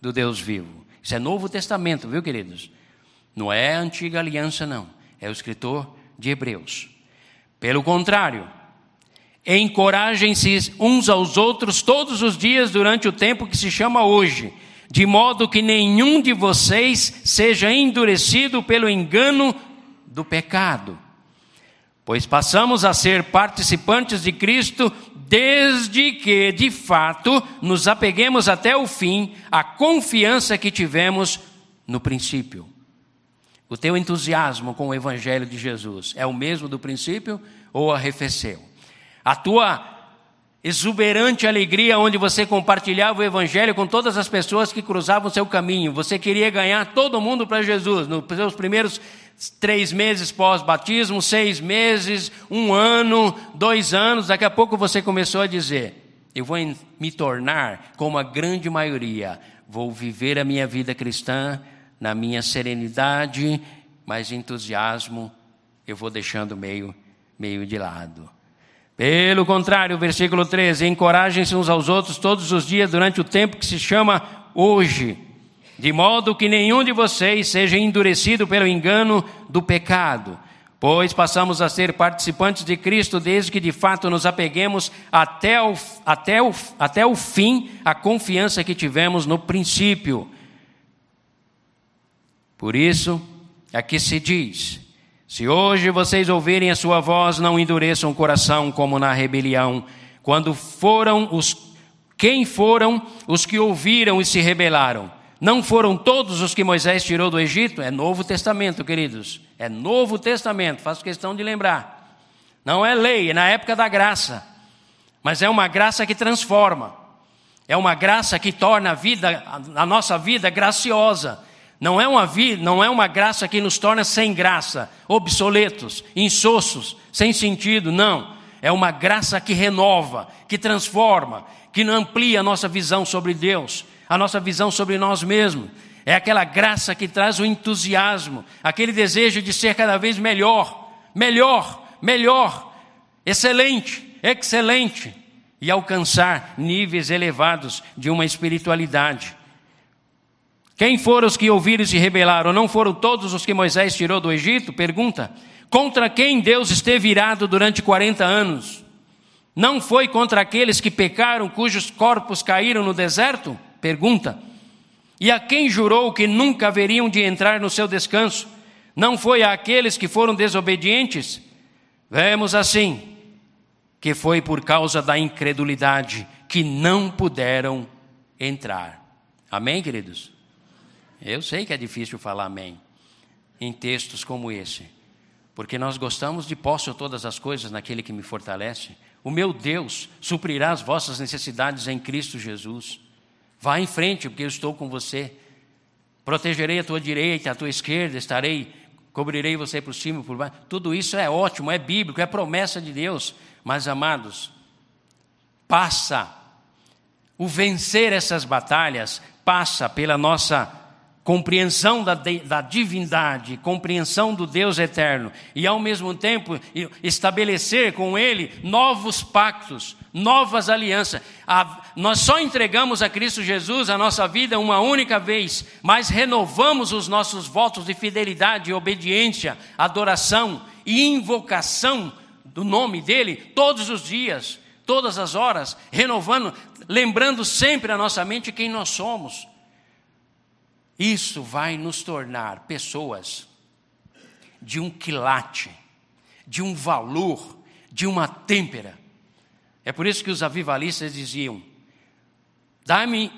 do 0.03 0.11
Deus 0.11 0.37
vivo. 0.37 0.85
Isso 1.01 1.15
é 1.15 1.19
Novo 1.19 1.47
Testamento, 1.47 2.09
viu, 2.09 2.21
queridos? 2.21 2.69
Não 3.33 3.53
é 3.53 3.75
a 3.75 3.79
antiga 3.79 4.19
aliança, 4.19 4.67
não. 4.67 4.89
É 5.17 5.29
o 5.29 5.31
escritor 5.31 5.95
de 6.19 6.29
Hebreus. 6.29 6.89
Pelo 7.57 7.81
contrário, 7.81 8.45
encorajem-se 9.45 10.73
uns 10.77 11.07
aos 11.07 11.37
outros 11.37 11.81
todos 11.81 12.21
os 12.21 12.37
dias 12.37 12.69
durante 12.69 13.07
o 13.07 13.13
tempo 13.13 13.47
que 13.47 13.55
se 13.55 13.71
chama 13.71 14.03
hoje, 14.03 14.51
de 14.91 15.05
modo 15.05 15.47
que 15.47 15.61
nenhum 15.61 16.21
de 16.21 16.33
vocês 16.33 17.21
seja 17.23 17.71
endurecido 17.71 18.61
pelo 18.61 18.89
engano 18.89 19.55
do 20.05 20.25
pecado 20.25 20.99
pois 22.05 22.25
passamos 22.25 22.83
a 22.83 22.93
ser 22.93 23.23
participantes 23.25 24.23
de 24.23 24.31
Cristo 24.31 24.91
desde 25.34 26.11
que, 26.11 26.51
de 26.51 26.69
fato, 26.69 27.41
nos 27.59 27.88
apeguemos 27.88 28.47
até 28.47 28.77
o 28.77 28.86
fim 28.86 29.34
à 29.51 29.63
confiança 29.63 30.59
que 30.59 30.69
tivemos 30.69 31.39
no 31.88 31.99
princípio. 31.99 32.69
O 33.67 33.75
teu 33.75 33.97
entusiasmo 33.97 34.75
com 34.75 34.89
o 34.89 34.93
Evangelho 34.93 35.47
de 35.47 35.57
Jesus 35.57 36.13
é 36.15 36.23
o 36.23 36.31
mesmo 36.31 36.69
do 36.69 36.77
princípio 36.77 37.41
ou 37.73 37.91
arrefeceu? 37.91 38.61
A 39.25 39.36
tua 39.36 39.84
exuberante 40.63 41.47
alegria 41.47 41.97
onde 41.97 42.15
você 42.15 42.45
compartilhava 42.45 43.21
o 43.21 43.23
Evangelho 43.23 43.73
com 43.73 43.88
todas 43.88 44.17
as 44.17 44.29
pessoas 44.29 44.71
que 44.71 44.84
cruzavam 44.84 45.31
seu 45.31 45.47
caminho, 45.47 45.91
você 45.91 46.19
queria 46.19 46.51
ganhar 46.51 46.93
todo 46.93 47.19
mundo 47.19 47.47
para 47.47 47.63
Jesus 47.63 48.07
nos 48.07 48.23
seus 48.36 48.53
primeiros 48.53 49.01
três 49.49 49.91
meses 49.91 50.31
pós-batismo, 50.31 51.21
seis 51.21 51.59
meses, 51.59 52.31
um 52.49 52.73
ano, 52.73 53.35
dois 53.55 53.93
anos, 53.93 54.27
daqui 54.27 54.45
a 54.45 54.49
pouco 54.49 54.77
você 54.77 55.01
começou 55.01 55.41
a 55.41 55.47
dizer: 55.47 56.03
eu 56.35 56.43
vou 56.43 56.57
me 56.99 57.11
tornar 57.11 57.93
como 57.97 58.17
a 58.17 58.23
grande 58.23 58.69
maioria, 58.69 59.39
vou 59.67 59.91
viver 59.91 60.39
a 60.39 60.43
minha 60.43 60.65
vida 60.65 60.95
cristã 60.95 61.61
na 61.99 62.15
minha 62.15 62.41
serenidade, 62.41 63.61
mas 64.05 64.31
entusiasmo 64.31 65.31
eu 65.87 65.95
vou 65.95 66.09
deixando 66.09 66.55
meio, 66.57 66.93
meio 67.37 67.65
de 67.65 67.77
lado. 67.77 68.29
Pelo 68.95 69.45
contrário, 69.45 69.97
versículo 69.97 70.45
13: 70.45 70.85
encorajem-se 70.87 71.55
uns 71.55 71.69
aos 71.69 71.89
outros 71.89 72.17
todos 72.17 72.51
os 72.51 72.65
dias 72.65 72.91
durante 72.91 73.19
o 73.21 73.23
tempo 73.23 73.57
que 73.57 73.65
se 73.65 73.79
chama 73.79 74.21
hoje, 74.53 75.17
de 75.84 75.91
modo 75.91 76.34
que 76.34 76.47
nenhum 76.47 76.81
de 76.81 76.93
vocês 76.93 77.49
seja 77.49 77.77
endurecido 77.77 78.47
pelo 78.47 78.65
engano 78.65 79.21
do 79.49 79.61
pecado, 79.61 80.39
pois 80.79 81.11
passamos 81.11 81.61
a 81.61 81.67
ser 81.67 81.91
participantes 81.91 82.63
de 82.63 82.77
Cristo 82.77 83.19
desde 83.19 83.51
que 83.51 83.59
de 83.59 83.73
fato 83.73 84.09
nos 84.09 84.25
apeguemos 84.25 84.93
até 85.11 85.61
o, 85.61 85.73
até 86.05 86.41
o, 86.41 86.53
até 86.79 87.05
o 87.05 87.13
fim 87.17 87.69
a 87.84 87.93
confiança 87.93 88.63
que 88.63 88.73
tivemos 88.73 89.25
no 89.25 89.38
princípio. 89.38 90.31
Por 92.57 92.77
isso, 92.77 93.21
aqui 93.73 93.99
se 93.99 94.21
diz: 94.21 94.79
se 95.27 95.49
hoje 95.49 95.89
vocês 95.89 96.29
ouvirem 96.29 96.71
a 96.71 96.77
sua 96.77 97.01
voz, 97.01 97.39
não 97.39 97.59
endureçam 97.59 98.09
o 98.09 98.15
coração 98.15 98.71
como 98.71 98.97
na 98.97 99.11
rebelião, 99.11 99.84
quando 100.21 100.53
foram 100.53 101.27
os 101.29 101.73
quem 102.17 102.45
foram 102.45 103.05
os 103.27 103.45
que 103.45 103.59
ouviram 103.59 104.21
e 104.21 104.25
se 104.25 104.39
rebelaram? 104.39 105.22
Não 105.43 105.61
foram 105.61 105.97
todos 105.97 106.39
os 106.39 106.55
que 106.55 106.63
Moisés 106.63 107.03
tirou 107.03 107.29
do 107.29 107.37
Egito? 107.37 107.81
É 107.81 107.91
Novo 107.91 108.23
Testamento, 108.23 108.81
queridos. 108.85 109.41
É 109.59 109.67
Novo 109.67 110.17
Testamento, 110.17 110.81
faço 110.81 111.03
questão 111.03 111.35
de 111.35 111.43
lembrar. 111.43 112.17
Não 112.63 112.85
é 112.85 112.95
lei, 112.95 113.29
é 113.29 113.33
na 113.33 113.49
época 113.49 113.75
da 113.75 113.89
graça. 113.89 114.41
Mas 115.21 115.41
é 115.41 115.49
uma 115.49 115.67
graça 115.67 116.05
que 116.05 116.15
transforma. 116.15 116.95
É 117.67 117.75
uma 117.75 117.93
graça 117.93 118.39
que 118.39 118.53
torna 118.53 118.91
a 118.91 118.93
vida, 118.93 119.43
a 119.75 119.85
nossa 119.85 120.17
vida 120.17 120.49
graciosa. 120.49 121.43
Não 121.77 121.99
é 121.99 122.07
uma 122.07 122.25
vida, 122.25 122.63
não 122.63 122.81
é 122.81 122.89
uma 122.89 123.07
graça 123.07 123.45
que 123.45 123.59
nos 123.59 123.77
torna 123.77 124.05
sem 124.05 124.33
graça, 124.33 124.89
obsoletos, 125.09 126.05
insossos, 126.15 126.95
sem 127.11 127.33
sentido, 127.33 127.91
não. 127.91 128.33
É 128.61 128.71
uma 128.71 128.91
graça 128.91 129.41
que 129.41 129.51
renova, 129.51 130.29
que 130.47 130.57
transforma, 130.57 131.45
que 131.73 131.81
amplia 131.81 132.39
a 132.39 132.43
nossa 132.43 132.69
visão 132.69 133.05
sobre 133.05 133.33
Deus, 133.33 133.83
a 134.14 134.18
nossa 134.18 134.39
visão 134.39 134.70
sobre 134.70 134.95
nós 134.99 135.24
mesmos. 135.24 135.72
É 136.05 136.14
aquela 136.14 136.43
graça 136.43 136.93
que 136.93 137.07
traz 137.07 137.39
o 137.39 137.45
entusiasmo, 137.45 138.45
aquele 138.61 138.91
desejo 138.91 139.41
de 139.41 139.51
ser 139.51 139.74
cada 139.74 139.97
vez 139.97 140.20
melhor, 140.20 140.91
melhor, 141.16 141.84
melhor, 141.99 142.76
excelente, 143.26 144.16
excelente 144.22 145.16
e 145.59 145.72
alcançar 145.72 146.53
níveis 146.59 147.09
elevados 147.09 147.82
de 147.97 148.11
uma 148.11 148.24
espiritualidade. 148.24 149.36
Quem 150.78 150.95
foram 150.99 151.28
os 151.28 151.36
que 151.36 151.49
ouviram 151.49 151.84
e 151.84 151.88
se 151.88 151.97
rebelaram? 151.97 152.53
Não 152.53 152.68
foram 152.68 152.93
todos 152.93 153.34
os 153.34 153.43
que 153.43 153.53
Moisés 153.53 153.95
tirou 153.95 154.20
do 154.20 154.32
Egito? 154.32 154.72
Pergunta. 154.72 155.32
Contra 155.72 156.07
quem 156.07 156.39
Deus 156.39 156.70
esteve 156.70 157.09
irado 157.09 157.47
durante 157.47 157.82
40 157.82 158.24
anos? 158.24 158.86
Não 159.55 159.82
foi 159.82 160.07
contra 160.07 160.41
aqueles 160.41 160.80
que 160.80 160.91
pecaram, 160.91 161.49
cujos 161.49 161.89
corpos 161.89 162.43
caíram 162.43 162.84
no 162.84 162.93
deserto? 162.93 163.57
Pergunta. 163.84 164.39
E 165.19 165.29
a 165.29 165.41
quem 165.41 165.69
jurou 165.69 166.13
que 166.13 166.25
nunca 166.25 166.69
haveriam 166.69 167.09
de 167.09 167.21
entrar 167.21 167.59
no 167.59 167.69
seu 167.69 167.86
descanso? 167.86 168.47
Não 168.95 169.17
foi 169.17 169.43
àqueles 169.43 169.97
que 169.97 170.07
foram 170.07 170.34
desobedientes? 170.34 171.41
Vemos 172.09 172.55
assim 172.55 173.17
que 173.99 174.13
foi 174.13 174.41
por 174.41 174.63
causa 174.63 175.01
da 175.01 175.19
incredulidade 175.19 176.25
que 176.47 176.63
não 176.63 177.11
puderam 177.11 177.86
entrar. 178.39 179.03
Amém, 179.51 179.84
queridos? 179.84 180.31
Eu 181.21 181.41
sei 181.41 181.65
que 181.65 181.73
é 181.73 181.77
difícil 181.77 182.17
falar 182.17 182.45
amém 182.45 182.79
em 183.59 183.73
textos 183.73 184.23
como 184.23 184.49
esse, 184.49 184.86
porque 185.53 185.77
nós 185.77 185.97
gostamos 185.97 186.47
de 186.47 186.55
posso 186.55 186.93
todas 186.93 187.25
as 187.25 187.38
coisas 187.38 187.69
naquele 187.69 188.01
que 188.01 188.13
me 188.13 188.23
fortalece. 188.23 188.91
O 189.21 189.29
meu 189.29 189.51
Deus 189.51 190.07
suprirá 190.21 190.71
as 190.71 190.81
vossas 190.81 191.19
necessidades 191.19 191.89
em 191.89 191.99
Cristo 191.99 192.39
Jesus. 192.39 193.02
Vá 193.64 193.80
em 193.80 193.88
frente, 193.88 194.28
porque 194.28 194.43
eu 194.43 194.49
estou 194.49 194.74
com 194.74 194.89
você. 194.89 195.32
Protegerei 196.26 196.80
a 196.80 196.84
tua 196.84 196.99
direita, 196.99 197.49
a 197.49 197.55
tua 197.55 197.70
esquerda, 197.70 198.18
estarei, 198.18 198.74
cobrirei 199.14 199.55
você 199.55 199.80
por 199.80 199.95
cima 199.95 200.20
e 200.20 200.24
por 200.24 200.36
baixo. 200.36 200.55
Tudo 200.68 200.93
isso 200.93 201.16
é 201.16 201.30
ótimo, 201.30 201.72
é 201.72 201.78
bíblico, 201.78 202.20
é 202.20 202.26
promessa 202.26 202.82
de 202.82 202.91
Deus. 202.91 203.34
Mas, 203.64 203.88
amados, 203.88 204.51
passa. 205.66 206.30
O 207.38 207.47
vencer 207.47 208.11
essas 208.11 208.43
batalhas 208.43 209.22
passa 209.45 209.88
pela 209.88 210.18
nossa 210.18 210.66
compreensão 211.24 212.03
da, 212.03 212.13
da 212.13 212.61
divindade, 212.61 213.57
compreensão 213.57 214.36
do 214.36 214.45
Deus 214.45 214.78
eterno, 214.78 215.32
e 215.55 215.65
ao 215.65 215.80
mesmo 215.80 216.13
tempo 216.13 216.59
estabelecer 217.01 217.93
com 217.93 218.17
Ele 218.17 218.51
novos 218.61 219.24
pactos, 219.24 219.95
novas 220.13 220.69
alianças. 220.69 221.21
A, 221.47 221.82
nós 221.95 222.19
só 222.19 222.39
entregamos 222.39 223.01
a 223.01 223.07
Cristo 223.07 223.41
Jesus 223.41 223.89
a 223.89 223.97
nossa 223.97 224.28
vida 224.28 224.59
uma 224.59 224.82
única 224.82 225.17
vez, 225.17 225.65
mas 225.82 226.09
renovamos 226.09 226.91
os 226.91 227.07
nossos 227.07 227.47
votos 227.47 227.86
de 227.86 227.93
fidelidade, 227.93 228.74
obediência, 228.74 229.57
adoração 229.78 230.61
e 230.86 231.05
invocação 231.05 232.11
do 232.43 232.65
nome 232.65 233.01
dEle 233.01 233.38
todos 233.38 233.89
os 233.89 234.03
dias, 234.03 234.59
todas 234.86 235.17
as 235.17 235.36
horas, 235.36 235.78
renovando, 235.89 236.53
lembrando 236.89 237.45
sempre 237.45 237.93
a 237.93 237.97
nossa 237.97 238.26
mente 238.26 238.51
quem 238.51 238.67
nós 238.67 238.89
somos 238.89 239.52
isso 240.97 241.41
vai 241.41 241.77
nos 241.77 242.03
tornar 242.03 242.61
pessoas 242.61 243.47
de 244.61 244.79
um 244.79 244.89
quilate, 244.89 245.69
de 246.47 246.61
um 246.61 246.73
valor, 246.73 247.57
de 247.91 248.07
uma 248.07 248.27
têmpera. 248.27 248.97
É 249.83 249.91
por 249.91 250.07
isso 250.07 250.23
que 250.23 250.31
os 250.31 250.43
avivalistas 250.43 251.13
diziam: 251.13 251.61
dá-me 252.85 253.31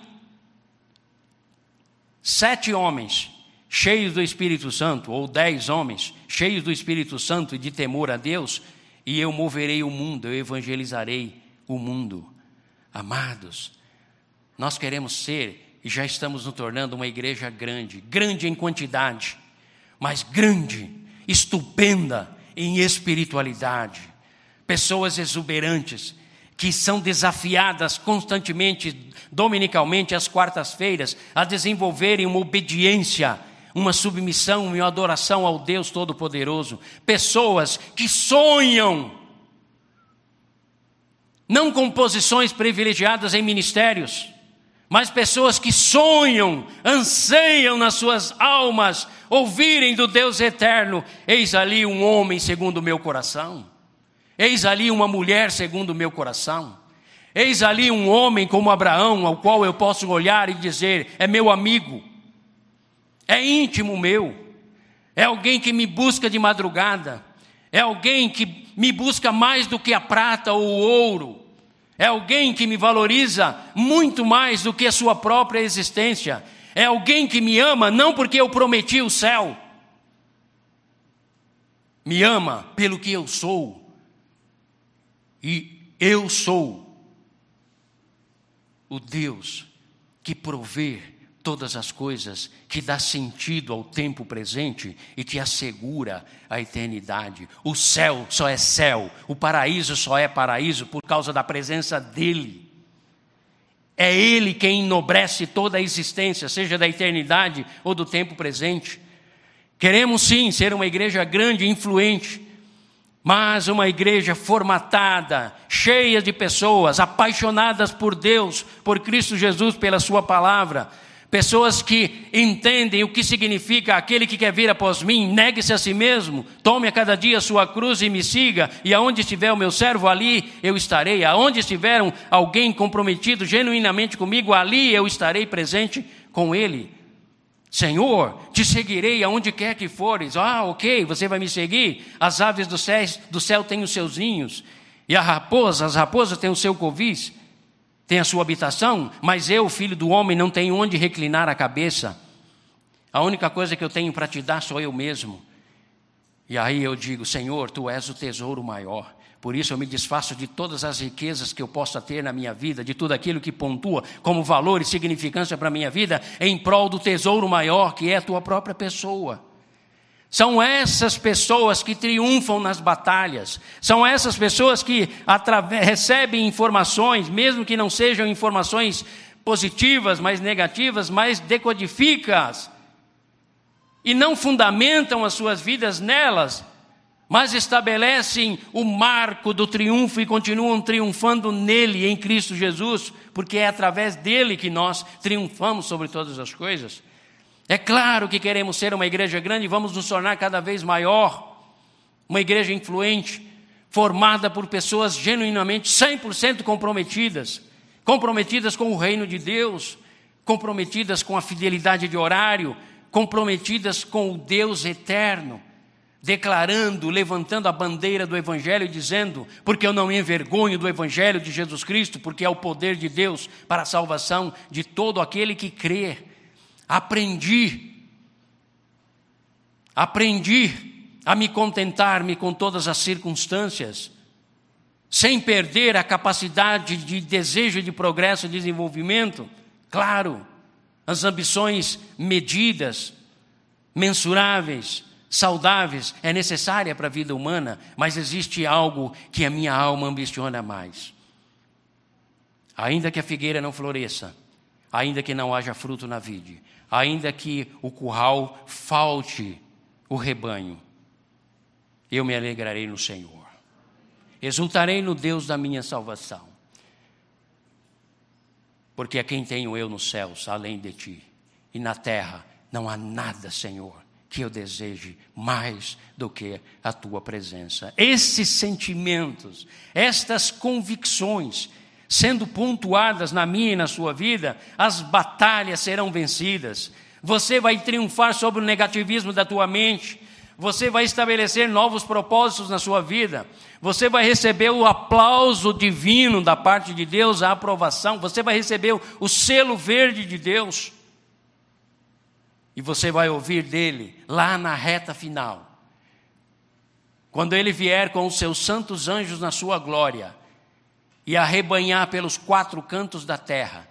sete 2.21 2.73
homens 2.73 3.31
cheios 3.69 4.13
do 4.13 4.21
Espírito 4.21 4.71
Santo, 4.71 5.11
ou 5.11 5.27
dez 5.27 5.69
homens 5.69 6.13
cheios 6.27 6.63
do 6.63 6.71
Espírito 6.71 7.19
Santo 7.19 7.55
e 7.55 7.57
de 7.57 7.71
temor 7.71 8.11
a 8.11 8.17
Deus, 8.17 8.61
e 9.05 9.19
eu 9.19 9.31
moverei 9.31 9.83
o 9.83 9.89
mundo, 9.89 10.27
eu 10.27 10.35
evangelizarei 10.35 11.41
o 11.67 11.77
mundo. 11.77 12.27
Amados, 12.93 13.73
nós 14.57 14.77
queremos 14.77 15.13
ser 15.13 15.64
e 15.85 15.89
já 15.89 16.03
estamos 16.03 16.47
nos 16.47 16.55
tornando 16.55 16.95
uma 16.95 17.05
igreja 17.05 17.47
grande, 17.47 18.01
grande 18.01 18.47
em 18.47 18.55
quantidade, 18.55 19.37
mas 19.99 20.23
grande, 20.23 20.89
estupenda 21.27 22.35
em 22.57 22.79
espiritualidade. 22.79 24.01
Pessoas 24.65 25.19
exuberantes 25.19 26.15
que 26.57 26.73
são 26.73 26.99
desafiadas 26.99 27.99
constantemente, 27.99 29.11
dominicalmente, 29.31 30.15
às 30.15 30.27
quartas-feiras, 30.27 31.15
a 31.35 31.43
desenvolverem 31.43 32.25
uma 32.25 32.39
obediência, 32.39 33.39
uma 33.75 33.93
submissão 33.93 34.75
e 34.75 34.79
uma 34.79 34.87
adoração 34.87 35.45
ao 35.45 35.59
Deus 35.59 35.91
Todo-Poderoso. 35.91 36.79
Pessoas 37.05 37.77
que 37.95 38.09
sonham, 38.09 39.11
não 41.47 41.71
com 41.71 41.91
posições 41.91 42.51
privilegiadas 42.51 43.35
em 43.35 43.43
ministérios, 43.43 44.33
mas 44.95 45.09
pessoas 45.09 45.59
que 45.59 45.73
sonham, 45.73 46.65
anseiam 46.81 47.77
nas 47.77 47.95
suas 47.95 48.33
almas 48.39 49.05
ouvirem 49.29 49.93
do 49.93 50.07
Deus 50.07 50.39
eterno: 50.39 51.03
eis 51.27 51.53
ali 51.53 51.85
um 51.85 52.01
homem 52.01 52.39
segundo 52.39 52.77
o 52.77 52.81
meu 52.81 52.97
coração, 52.97 53.65
eis 54.37 54.63
ali 54.63 54.89
uma 54.89 55.05
mulher 55.05 55.51
segundo 55.51 55.89
o 55.89 55.93
meu 55.93 56.09
coração, 56.09 56.79
eis 57.35 57.61
ali 57.61 57.91
um 57.91 58.07
homem 58.07 58.47
como 58.47 58.71
Abraão, 58.71 59.27
ao 59.27 59.35
qual 59.35 59.65
eu 59.65 59.73
posso 59.73 60.07
olhar 60.07 60.47
e 60.47 60.53
dizer: 60.53 61.13
é 61.19 61.27
meu 61.27 61.51
amigo, 61.51 62.01
é 63.27 63.45
íntimo 63.45 63.97
meu, 63.97 64.33
é 65.13 65.25
alguém 65.25 65.59
que 65.59 65.73
me 65.73 65.85
busca 65.85 66.29
de 66.29 66.39
madrugada, 66.39 67.21
é 67.69 67.81
alguém 67.81 68.29
que 68.29 68.71
me 68.77 68.93
busca 68.93 69.29
mais 69.29 69.67
do 69.67 69.77
que 69.77 69.93
a 69.93 69.99
prata 69.99 70.53
ou 70.53 70.63
o 70.65 70.79
ouro 70.79 71.44
é 71.97 72.05
alguém 72.07 72.53
que 72.53 72.67
me 72.67 72.75
valoriza 72.75 73.57
muito 73.73 74.25
mais 74.25 74.63
do 74.63 74.73
que 74.73 74.85
a 74.85 74.91
sua 74.91 75.15
própria 75.15 75.59
existência. 75.59 76.43
É 76.73 76.85
alguém 76.85 77.25
que 77.25 77.39
me 77.39 77.57
ama 77.57 77.89
não 77.89 78.13
porque 78.13 78.39
eu 78.39 78.49
prometi 78.49 79.01
o 79.01 79.09
céu. 79.09 79.57
Me 82.03 82.21
ama 82.21 82.63
pelo 82.75 82.99
que 82.99 83.11
eu 83.11 83.25
sou. 83.27 83.81
E 85.41 85.93
eu 85.99 86.27
sou 86.27 86.85
o 88.89 88.99
Deus 88.99 89.65
que 90.21 90.35
provê 90.35 91.01
todas 91.45 91.75
as 91.75 91.91
coisas, 91.91 92.49
que 92.67 92.81
dá 92.81 92.97
sentido 92.97 93.71
ao 93.71 93.83
tempo 93.83 94.25
presente 94.25 94.97
e 95.15 95.23
que 95.23 95.39
assegura 95.39 96.25
a 96.49 96.59
eternidade. 96.59 97.47
O 97.63 97.75
céu 97.75 98.25
só 98.31 98.49
é 98.49 98.57
céu, 98.57 99.11
o 99.27 99.35
paraíso 99.35 99.95
só 99.95 100.17
é 100.17 100.27
paraíso 100.27 100.87
por 100.87 101.03
causa 101.03 101.31
da 101.31 101.43
presença 101.43 102.01
dEle. 102.01 102.67
É 103.95 104.11
Ele 104.11 104.55
quem 104.55 104.85
enobrece 104.85 105.45
toda 105.45 105.77
a 105.77 105.81
existência, 105.81 106.49
seja 106.49 106.79
da 106.79 106.87
eternidade 106.87 107.63
ou 107.83 107.93
do 107.93 108.05
tempo 108.05 108.33
presente. 108.33 108.99
Queremos 109.77 110.23
sim 110.23 110.49
ser 110.49 110.73
uma 110.73 110.87
igreja 110.87 111.23
grande 111.23 111.63
e 111.63 111.69
influente, 111.69 112.41
mas 113.23 113.67
uma 113.67 113.87
igreja 113.87 114.33
formatada, 114.33 115.53
cheia 115.69 116.23
de 116.23 116.33
pessoas 116.33 116.99
apaixonadas 116.99 117.91
por 117.91 118.15
Deus, 118.15 118.65
por 118.83 118.99
Cristo 118.99 119.37
Jesus, 119.37 119.77
pela 119.77 119.99
Sua 119.99 120.23
palavra 120.23 120.89
Pessoas 121.35 121.81
que 121.81 122.29
entendem 122.31 123.03
o 123.03 123.09
que 123.09 123.21
significa 123.21 123.97
aquele 123.97 124.25
que 124.25 124.37
quer 124.37 124.53
vir 124.53 124.69
após 124.69 125.03
mim, 125.03 125.33
negue-se 125.33 125.73
a 125.73 125.77
si 125.77 125.93
mesmo, 125.93 126.45
tome 126.63 126.87
a 126.87 126.93
cada 126.93 127.13
dia 127.13 127.41
sua 127.41 127.67
cruz 127.67 128.01
e 128.01 128.09
me 128.09 128.23
siga, 128.23 128.69
e 128.85 128.93
aonde 128.93 129.19
estiver 129.19 129.51
o 129.51 129.57
meu 129.57 129.69
servo, 129.69 130.07
ali 130.07 130.49
eu 130.63 130.77
estarei. 130.77 131.25
Aonde 131.25 131.59
estiver 131.59 131.99
alguém 132.31 132.71
comprometido 132.71 133.45
genuinamente 133.45 134.15
comigo, 134.15 134.53
ali 134.53 134.95
eu 134.95 135.05
estarei 135.05 135.45
presente 135.45 136.05
com 136.31 136.55
ele. 136.55 136.89
Senhor, 137.69 138.39
te 138.53 138.63
seguirei 138.63 139.21
aonde 139.21 139.51
quer 139.51 139.75
que 139.75 139.89
fores. 139.89 140.37
Ah, 140.37 140.63
ok, 140.63 141.03
você 141.03 141.27
vai 141.27 141.37
me 141.37 141.49
seguir. 141.49 142.13
As 142.17 142.39
aves 142.39 142.65
do 142.65 142.77
céu, 142.77 143.05
do 143.29 143.41
céu 143.41 143.61
têm 143.61 143.83
os 143.83 143.91
seus 143.91 144.17
ninhos, 144.17 144.63
e 145.05 145.17
a 145.17 145.21
raposa, 145.21 145.85
as 145.85 145.95
raposas 145.95 146.37
têm 146.37 146.49
o 146.49 146.55
seu 146.55 146.73
covis 146.73 147.33
tem 148.07 148.19
a 148.19 148.23
sua 148.23 148.41
habitação, 148.41 149.11
mas 149.21 149.49
eu, 149.49 149.67
filho 149.67 149.95
do 149.95 150.09
homem, 150.09 150.37
não 150.37 150.49
tenho 150.49 150.75
onde 150.75 150.97
reclinar 150.97 151.49
a 151.49 151.55
cabeça. 151.55 152.19
A 153.11 153.21
única 153.21 153.49
coisa 153.49 153.75
que 153.75 153.83
eu 153.83 153.89
tenho 153.89 154.13
para 154.13 154.27
te 154.27 154.41
dar 154.41 154.61
sou 154.61 154.79
eu 154.79 154.93
mesmo. 154.93 155.41
E 156.47 156.57
aí 156.57 156.83
eu 156.83 156.95
digo: 156.95 157.25
Senhor, 157.25 157.71
tu 157.71 157.89
és 157.89 158.07
o 158.09 158.13
tesouro 158.13 158.63
maior. 158.63 159.15
Por 159.41 159.55
isso 159.55 159.73
eu 159.73 159.77
me 159.77 159.85
desfaço 159.85 160.35
de 160.35 160.47
todas 160.47 160.83
as 160.83 160.99
riquezas 160.99 161.53
que 161.53 161.61
eu 161.61 161.67
possa 161.67 162.01
ter 162.01 162.23
na 162.23 162.33
minha 162.33 162.53
vida, 162.53 162.83
de 162.83 162.93
tudo 162.93 163.13
aquilo 163.13 163.39
que 163.39 163.51
pontua 163.51 164.03
como 164.23 164.43
valor 164.43 164.81
e 164.81 164.85
significância 164.85 165.55
para 165.55 165.67
a 165.67 165.71
minha 165.71 165.89
vida, 165.89 166.21
em 166.39 166.57
prol 166.57 166.89
do 166.89 166.97
tesouro 166.97 167.47
maior 167.47 167.93
que 167.93 168.09
é 168.09 168.17
a 168.17 168.21
tua 168.21 168.41
própria 168.41 168.73
pessoa. 168.73 169.43
São 170.35 170.61
essas 170.61 171.17
pessoas 171.17 171.81
que 171.81 171.95
triunfam 171.95 172.59
nas 172.59 172.81
batalhas, 172.81 173.57
são 173.79 174.05
essas 174.05 174.37
pessoas 174.37 174.83
que 174.83 175.07
recebem 175.81 176.45
informações, 176.45 177.29
mesmo 177.29 177.63
que 177.63 177.77
não 177.77 177.89
sejam 177.89 178.27
informações 178.27 179.05
positivas, 179.45 180.19
mas 180.19 180.41
negativas, 180.41 181.09
mas 181.09 181.39
decodificas 181.39 182.69
e 184.03 184.13
não 184.13 184.35
fundamentam 184.35 185.23
as 185.23 185.33
suas 185.33 185.61
vidas 185.61 186.01
nelas, 186.01 186.65
mas 187.29 187.53
estabelecem 187.53 188.59
o 188.73 188.83
marco 188.83 189.53
do 189.53 189.65
triunfo 189.65 190.19
e 190.19 190.25
continuam 190.25 190.81
triunfando 190.81 191.49
nele, 191.49 192.05
em 192.05 192.17
Cristo 192.17 192.53
Jesus, 192.53 193.13
porque 193.33 193.59
é 193.59 193.69
através 193.69 194.17
dele 194.17 194.57
que 194.57 194.69
nós 194.69 195.05
triunfamos 195.21 195.85
sobre 195.85 196.09
todas 196.09 196.39
as 196.39 196.53
coisas. 196.53 197.01
É 197.67 197.77
claro 197.77 198.29
que 198.29 198.39
queremos 198.39 198.77
ser 198.77 198.93
uma 198.93 199.07
igreja 199.07 199.39
grande 199.39 199.65
e 199.65 199.69
vamos 199.69 199.93
nos 199.93 200.07
tornar 200.07 200.37
cada 200.37 200.59
vez 200.59 200.83
maior, 200.83 201.65
uma 202.29 202.39
igreja 202.39 202.71
influente, 202.71 203.45
formada 203.89 204.49
por 204.49 204.67
pessoas 204.67 205.15
genuinamente 205.15 205.89
100% 205.89 206.61
comprometidas, 206.63 207.61
comprometidas 208.03 208.75
com 208.75 208.91
o 208.91 208.97
reino 208.97 209.25
de 209.25 209.39
Deus, 209.39 209.97
comprometidas 210.43 211.23
com 211.23 211.35
a 211.35 211.41
fidelidade 211.41 212.07
de 212.07 212.15
horário, 212.15 212.77
comprometidas 213.09 214.03
com 214.03 214.33
o 214.33 214.37
Deus 214.37 214.85
eterno, 214.85 215.59
declarando, 216.21 217.09
levantando 217.09 217.67
a 217.67 217.71
bandeira 217.71 218.27
do 218.27 218.37
Evangelho, 218.37 218.87
dizendo: 218.87 219.47
Porque 219.63 219.87
eu 219.87 219.93
não 219.93 220.07
me 220.07 220.19
envergonho 220.19 220.77
do 220.77 220.87
Evangelho 220.87 221.39
de 221.39 221.51
Jesus 221.51 221.83
Cristo, 221.83 222.19
porque 222.19 222.45
é 222.45 222.49
o 222.49 222.55
poder 222.55 222.95
de 222.95 223.09
Deus 223.09 223.49
para 223.67 223.81
a 223.81 223.85
salvação 223.85 224.53
de 224.69 224.83
todo 224.83 225.19
aquele 225.19 225.55
que 225.55 225.71
crê. 225.71 226.17
Aprendi, 226.87 227.93
aprendi 229.95 230.95
a 231.25 231.33
me 231.33 231.49
contentar-me 231.49 232.35
com 232.35 232.53
todas 232.53 232.87
as 232.87 232.97
circunstâncias, 232.97 234.11
sem 235.09 235.39
perder 235.39 235.97
a 235.97 236.03
capacidade 236.03 236.97
de 236.97 237.19
desejo 237.19 237.81
de 237.81 237.91
progresso 237.91 238.45
e 238.45 238.49
desenvolvimento. 238.49 239.49
Claro, 239.89 240.45
as 241.07 241.23
ambições 241.23 241.99
medidas, 242.17 243.13
mensuráveis, 243.93 245.03
saudáveis, 245.29 246.13
é 246.21 246.31
necessária 246.31 246.93
para 246.93 247.07
a 247.07 247.09
vida 247.09 247.33
humana, 247.33 247.79
mas 247.97 248.17
existe 248.17 248.65
algo 248.65 249.15
que 249.31 249.45
a 249.45 249.49
minha 249.49 249.73
alma 249.73 250.07
ambiciona 250.07 250.61
mais. 250.61 251.13
Ainda 252.77 253.09
que 253.09 253.19
a 253.19 253.23
figueira 253.23 253.61
não 253.61 253.71
floresça, 253.71 254.35
ainda 254.91 255.23
que 255.23 255.33
não 255.33 255.53
haja 255.55 255.73
fruto 255.73 256.07
na 256.07 256.19
vide, 256.19 256.61
ainda 256.95 257.31
que 257.33 257.67
o 257.81 257.91
curral 257.91 258.63
falte 258.65 259.61
o 260.07 260.15
rebanho, 260.15 260.81
eu 262.09 262.23
me 262.23 262.33
alegrarei 262.33 262.87
no 262.87 262.97
Senhor, 262.97 263.45
exultarei 264.41 265.01
no 265.01 265.13
Deus 265.13 265.45
da 265.45 265.57
minha 265.57 265.83
salvação, 265.83 266.47
porque 268.95 269.19
a 269.19 269.23
quem 269.25 269.43
tenho 269.43 269.75
eu 269.75 269.89
nos 269.89 270.09
céus, 270.09 270.47
além 270.47 270.79
de 270.79 270.93
ti, 270.93 271.23
e 271.73 271.79
na 271.79 271.93
terra 271.93 272.45
não 272.71 272.87
há 272.87 272.95
nada, 272.95 273.51
Senhor, 273.51 274.01
que 274.29 274.41
eu 274.41 274.49
deseje 274.49 275.17
mais 275.35 275.97
do 276.15 276.29
que 276.29 276.61
a 276.81 276.93
tua 276.93 277.19
presença. 277.19 277.93
Esses 277.97 278.47
sentimentos, 278.47 279.67
estas 279.93 280.49
convicções, 280.49 281.69
sendo 282.07 282.45
pontuadas 282.45 283.31
na 283.31 283.45
minha 283.45 283.73
e 283.73 283.75
na 283.75 283.87
sua 283.87 284.13
vida, 284.13 284.57
as 284.77 285.01
batalhas 285.01 285.79
serão 285.79 286.11
vencidas. 286.11 286.91
Você 287.21 287.59
vai 287.59 287.79
triunfar 287.79 288.33
sobre 288.33 288.61
o 288.61 288.65
negativismo 288.65 289.33
da 289.33 289.43
tua 289.43 289.65
mente. 289.65 290.21
Você 290.57 290.89
vai 290.89 291.03
estabelecer 291.03 291.67
novos 291.67 292.03
propósitos 292.03 292.69
na 292.69 292.79
sua 292.79 293.01
vida. 293.01 293.45
Você 293.81 294.07
vai 294.07 294.23
receber 294.23 294.69
o 294.69 294.85
aplauso 294.85 295.73
divino 295.73 296.41
da 296.41 296.55
parte 296.55 296.93
de 296.93 297.05
Deus, 297.05 297.43
a 297.43 297.51
aprovação. 297.51 298.19
Você 298.19 298.41
vai 298.41 298.55
receber 298.55 298.99
o 299.19 299.27
selo 299.27 299.75
verde 299.75 300.25
de 300.25 300.37
Deus. 300.37 300.93
E 302.75 302.81
você 302.81 303.11
vai 303.11 303.27
ouvir 303.27 303.63
dele 303.63 304.23
lá 304.27 304.57
na 304.57 304.75
reta 304.75 305.13
final. 305.13 305.71
Quando 307.31 307.53
ele 307.53 307.73
vier 307.73 308.11
com 308.11 308.25
os 308.25 308.37
seus 308.37 308.59
santos 308.59 309.09
anjos 309.09 309.41
na 309.41 309.51
sua 309.51 309.77
glória 309.77 310.33
e 311.25 311.35
arrebanhar 311.35 312.09
pelos 312.09 312.37
quatro 312.37 312.81
cantos 312.81 313.25
da 313.25 313.37
terra, 313.37 313.87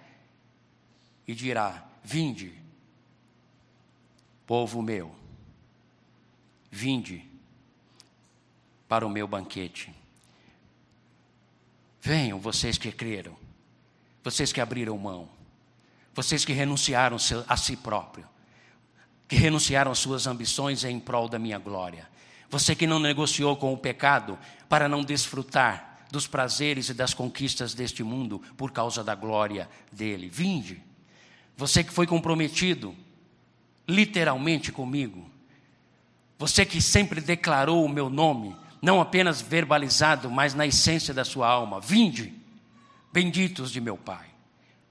e 1.27 1.33
dirá: 1.33 1.83
Vinde, 2.03 2.53
povo 4.45 4.81
meu, 4.81 5.13
vinde 6.71 7.27
para 8.87 9.05
o 9.05 9.09
meu 9.09 9.27
banquete. 9.27 9.93
Venham 12.01 12.39
vocês 12.39 12.77
que 12.77 12.91
creram, 12.91 13.35
vocês 14.23 14.53
que 14.53 14.61
abriram 14.61 14.97
mão, 14.97 15.27
vocês 16.13 16.45
que 16.45 16.53
renunciaram 16.53 17.17
a 17.47 17.57
si 17.57 17.75
próprio, 17.75 18.27
que 19.27 19.35
renunciaram 19.35 19.91
às 19.91 19.97
suas 19.97 20.27
ambições 20.27 20.83
em 20.83 20.99
prol 20.99 21.27
da 21.27 21.39
minha 21.39 21.57
glória. 21.57 22.07
Você 22.47 22.75
que 22.75 22.85
não 22.85 22.99
negociou 22.99 23.57
com 23.57 23.73
o 23.73 23.77
pecado 23.77 24.37
para 24.69 24.87
não 24.87 25.03
desfrutar 25.03 25.94
dos 26.15 26.27
prazeres 26.27 26.87
e 26.87 26.93
das 26.93 27.13
conquistas 27.13 27.73
deste 27.73 28.01
mundo 28.01 28.41
por 28.55 28.71
causa 28.71 29.03
da 29.03 29.13
glória 29.13 29.69
dele. 29.91 30.29
Vinde, 30.29 30.81
você 31.57 31.83
que 31.83 31.91
foi 31.91 32.07
comprometido 32.07 32.95
literalmente 33.85 34.71
comigo, 34.71 35.29
você 36.39 36.65
que 36.65 36.81
sempre 36.81 37.19
declarou 37.19 37.83
o 37.83 37.89
meu 37.89 38.09
nome, 38.09 38.55
não 38.81 39.01
apenas 39.01 39.41
verbalizado, 39.41 40.31
mas 40.31 40.53
na 40.53 40.65
essência 40.65 41.13
da 41.13 41.25
sua 41.25 41.49
alma. 41.49 41.81
Vinde, 41.81 42.33
benditos 43.11 43.69
de 43.69 43.81
meu 43.81 43.97
Pai, 43.97 44.27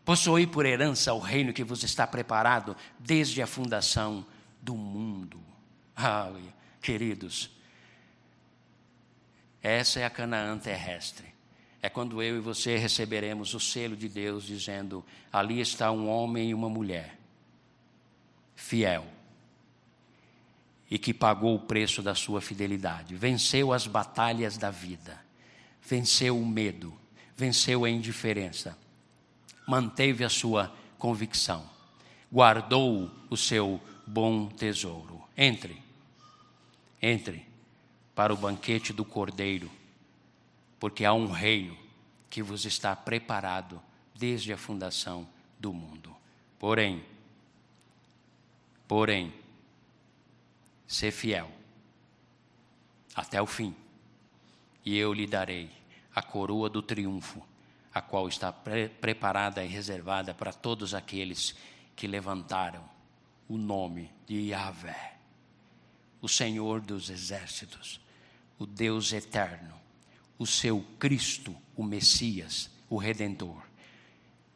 possuí 0.05 0.47
por 0.47 0.67
herança 0.67 1.15
o 1.15 1.19
reino 1.19 1.55
que 1.55 1.65
vos 1.65 1.83
está 1.83 2.07
preparado 2.07 2.77
desde 2.99 3.41
a 3.41 3.47
fundação 3.47 4.27
do 4.61 4.75
mundo. 4.75 5.41
Ah, 5.97 6.31
queridos, 6.83 7.51
essa 9.65 9.99
é 9.99 10.05
a 10.05 10.11
Canaã 10.11 10.59
terrestre. 10.59 11.27
É 11.81 11.89
quando 11.89 12.23
eu 12.23 12.37
e 12.37 12.41
você 12.41 12.77
receberemos 12.77 13.55
o 13.55 13.61
selo 13.61 13.97
de 13.97 14.11
Deus 14.11 14.45
dizendo: 14.45 15.03
ali 15.33 15.59
está 15.59 15.91
um 15.91 16.07
homem 16.07 16.51
e 16.51 16.55
uma 16.55 16.69
mulher, 16.69 17.19
fiel, 18.55 19.07
e 20.91 20.99
que 20.99 21.15
pagou 21.15 21.55
o 21.55 21.61
preço 21.61 22.03
da 22.03 22.15
sua 22.15 22.43
fidelidade, 22.43 23.17
venceu 23.17 23.73
as 23.73 23.87
batalhas 23.87 24.59
da 24.59 24.71
vida, 24.71 25.19
venceu 25.83 26.39
o 26.39 26.45
medo, 26.45 26.95
venceu 27.35 27.87
a 27.87 27.91
indiferença, 27.91 28.77
manteve 29.67 30.25
a 30.25 30.29
sua 30.29 30.75
convicção, 30.99 31.65
guardou 32.31 33.11
o 33.31 33.37
seu 33.37 33.81
bom 34.07 34.47
tesouro. 34.47 35.23
Entre, 35.37 35.83
entre 37.01 37.54
para 38.15 38.33
o 38.33 38.37
banquete 38.37 38.93
do 38.93 39.05
Cordeiro, 39.05 39.71
porque 40.79 41.05
há 41.05 41.13
um 41.13 41.31
reino 41.31 41.77
que 42.31 42.43
vos 42.43 42.65
está 42.65 42.95
preparado 42.95 43.81
desde 44.15 44.53
a 44.53 44.57
fundação 44.57 45.27
do 45.59 45.73
mundo. 45.73 46.15
Porém, 46.59 47.05
porém, 48.87 49.33
ser 50.87 51.11
fiel 51.11 51.51
até 53.15 53.41
o 53.41 53.47
fim, 53.47 53.75
e 54.85 54.97
eu 54.97 55.13
lhe 55.13 55.27
darei 55.27 55.71
a 56.15 56.23
coroa 56.23 56.69
do 56.69 56.83
triunfo, 56.83 57.43
a 57.93 58.01
qual 58.01 58.29
está 58.29 58.53
pre 58.53 58.89
preparada 58.89 59.65
e 59.65 59.69
reservada 59.69 60.35
para 60.35 60.53
todos 60.53 60.95
aqueles 60.95 61.55
que 61.95 62.07
levantaram 62.07 62.85
o 63.49 63.57
nome 63.57 64.11
de 64.27 64.49
Yahvé, 64.49 65.17
o 66.21 66.29
Senhor 66.29 66.81
dos 66.81 67.11
exércitos, 67.11 68.01
o 68.59 68.67
Deus 68.67 69.13
eterno, 69.13 69.75
o 70.39 70.47
seu 70.47 70.85
Cristo, 70.99 71.55
o 71.77 71.83
Messias, 71.83 72.71
o 72.89 72.97
Redentor, 72.97 73.63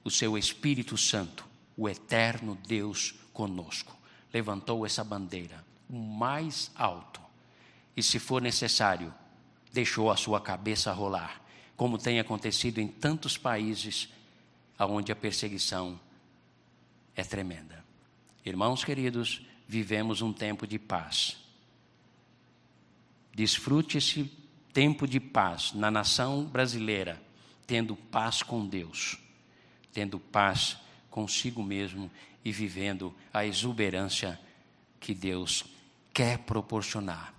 o 0.05 0.11
seu 0.11 0.37
Espírito 0.39 0.97
Santo, 0.97 1.47
o 1.77 1.89
eterno 1.89 2.57
Deus 2.67 3.15
conosco. 3.33 3.97
Levantou 4.33 4.85
essa 4.85 5.03
bandeira, 5.03 5.65
o 5.89 5.97
mais 5.97 6.71
alto, 6.75 7.21
e 7.97 8.03
se 8.03 8.19
for 8.19 8.41
necessário, 8.41 9.13
deixou 9.73 10.11
a 10.11 10.17
sua 10.17 10.41
cabeça 10.41 10.93
rolar, 10.93 11.43
como 11.77 11.99
tem 11.99 12.21
acontecido 12.21 12.79
em 12.79 12.89
tantos 12.89 13.37
países 13.37 14.09
onde 14.79 15.11
a 15.11 15.17
perseguição 15.17 15.99
é 17.17 17.25
tremenda. 17.25 17.85
Irmãos 18.45 18.85
queridos, 18.85 19.43
vivemos 19.67 20.23
um 20.23 20.33
tempo 20.33 20.67
de 20.67 20.79
paz. 20.79 21.37
Desfrute 23.39 23.99
esse 23.99 24.25
tempo 24.73 25.07
de 25.07 25.21
paz 25.21 25.73
na 25.73 25.93
nação 25.93 26.45
brasileira, 26.45 27.23
tendo 27.69 27.95
paz 27.95 28.43
com 28.43 28.67
Deus, 28.67 29.17
tendo 29.93 30.19
paz 30.19 30.77
consigo 31.09 31.63
mesmo 31.63 32.11
e 32.45 32.51
vivendo 32.51 33.15
a 33.33 33.47
exuberância 33.47 34.41
que 34.99 35.15
Deus 35.15 35.65
quer 36.13 36.39
proporcionar. 36.39 37.33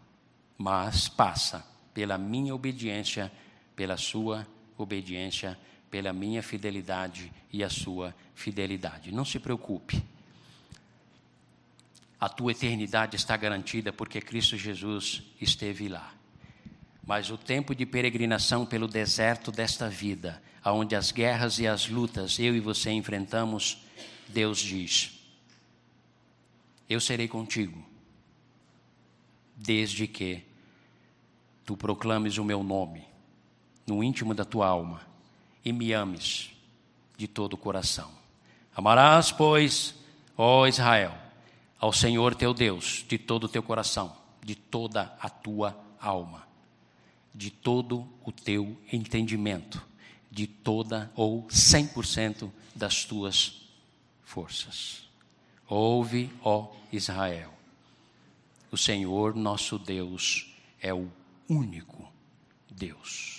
Mas 0.58 1.10
passa 1.10 1.68
pela 1.94 2.18
minha 2.18 2.56
obediência, 2.56 3.30
pela 3.76 3.98
sua 3.98 4.48
obediência, 4.78 5.60
pela 5.92 6.14
minha 6.14 6.42
fidelidade 6.42 7.30
e 7.52 7.62
a 7.62 7.70
sua 7.70 8.16
fidelidade. 8.34 9.12
Não 9.12 9.26
se 9.26 9.38
preocupe. 9.38 10.02
A 12.20 12.28
tua 12.28 12.52
eternidade 12.52 13.16
está 13.16 13.38
garantida 13.38 13.94
porque 13.94 14.20
Cristo 14.20 14.58
Jesus 14.58 15.24
esteve 15.40 15.88
lá. 15.88 16.14
Mas 17.06 17.32
o 17.32 17.38
tempo 17.38 17.74
de 17.74 17.86
peregrinação 17.86 18.66
pelo 18.66 18.88
deserto 18.88 19.52
desta 19.52 19.90
vida, 19.90 20.42
onde 20.66 20.96
as 20.96 21.12
guerras 21.12 21.58
e 21.58 21.66
as 21.66 21.88
lutas 21.88 22.38
eu 22.38 22.56
e 22.56 22.60
você 22.60 22.92
enfrentamos, 22.92 23.84
Deus 24.28 24.60
diz: 24.60 25.20
Eu 26.88 27.00
serei 27.00 27.28
contigo, 27.28 27.84
desde 29.56 30.08
que 30.08 30.44
tu 31.66 31.78
proclames 31.78 32.38
o 32.38 32.44
meu 32.44 32.62
nome 32.64 33.06
no 33.88 34.04
íntimo 34.04 34.34
da 34.36 34.46
tua 34.46 34.68
alma 34.68 35.02
e 35.64 35.74
me 35.74 35.94
ames 35.94 36.52
de 37.18 37.28
todo 37.28 37.54
o 37.54 37.58
coração. 37.58 38.12
Amarás, 38.76 39.32
pois, 39.32 39.96
ó 40.38 40.68
Israel, 40.68 41.14
ao 41.80 41.94
Senhor 41.94 42.36
teu 42.36 42.54
Deus 42.54 43.06
de 43.08 43.18
todo 43.18 43.46
o 43.46 43.50
teu 43.50 43.64
coração, 43.64 44.16
de 44.44 44.54
toda 44.54 45.16
a 45.20 45.30
tua 45.30 45.80
alma, 46.00 46.48
de 47.34 47.50
todo 47.50 48.08
o 48.24 48.32
teu 48.32 48.78
entendimento, 48.92 49.82
de 50.30 50.46
toda 50.46 51.12
ou 51.16 51.48
100% 51.48 52.52
das 52.76 53.06
tuas 53.06 53.62
forças. 54.24 55.08
Ouve, 55.68 56.30
ó 56.44 56.72
Israel, 56.92 57.54
o 58.72 58.78
Senhor 58.78 59.36
nosso 59.36 59.80
Deus 59.80 60.54
é 60.82 60.94
o 60.94 61.10
único 61.48 62.12
Deus. 62.70 63.39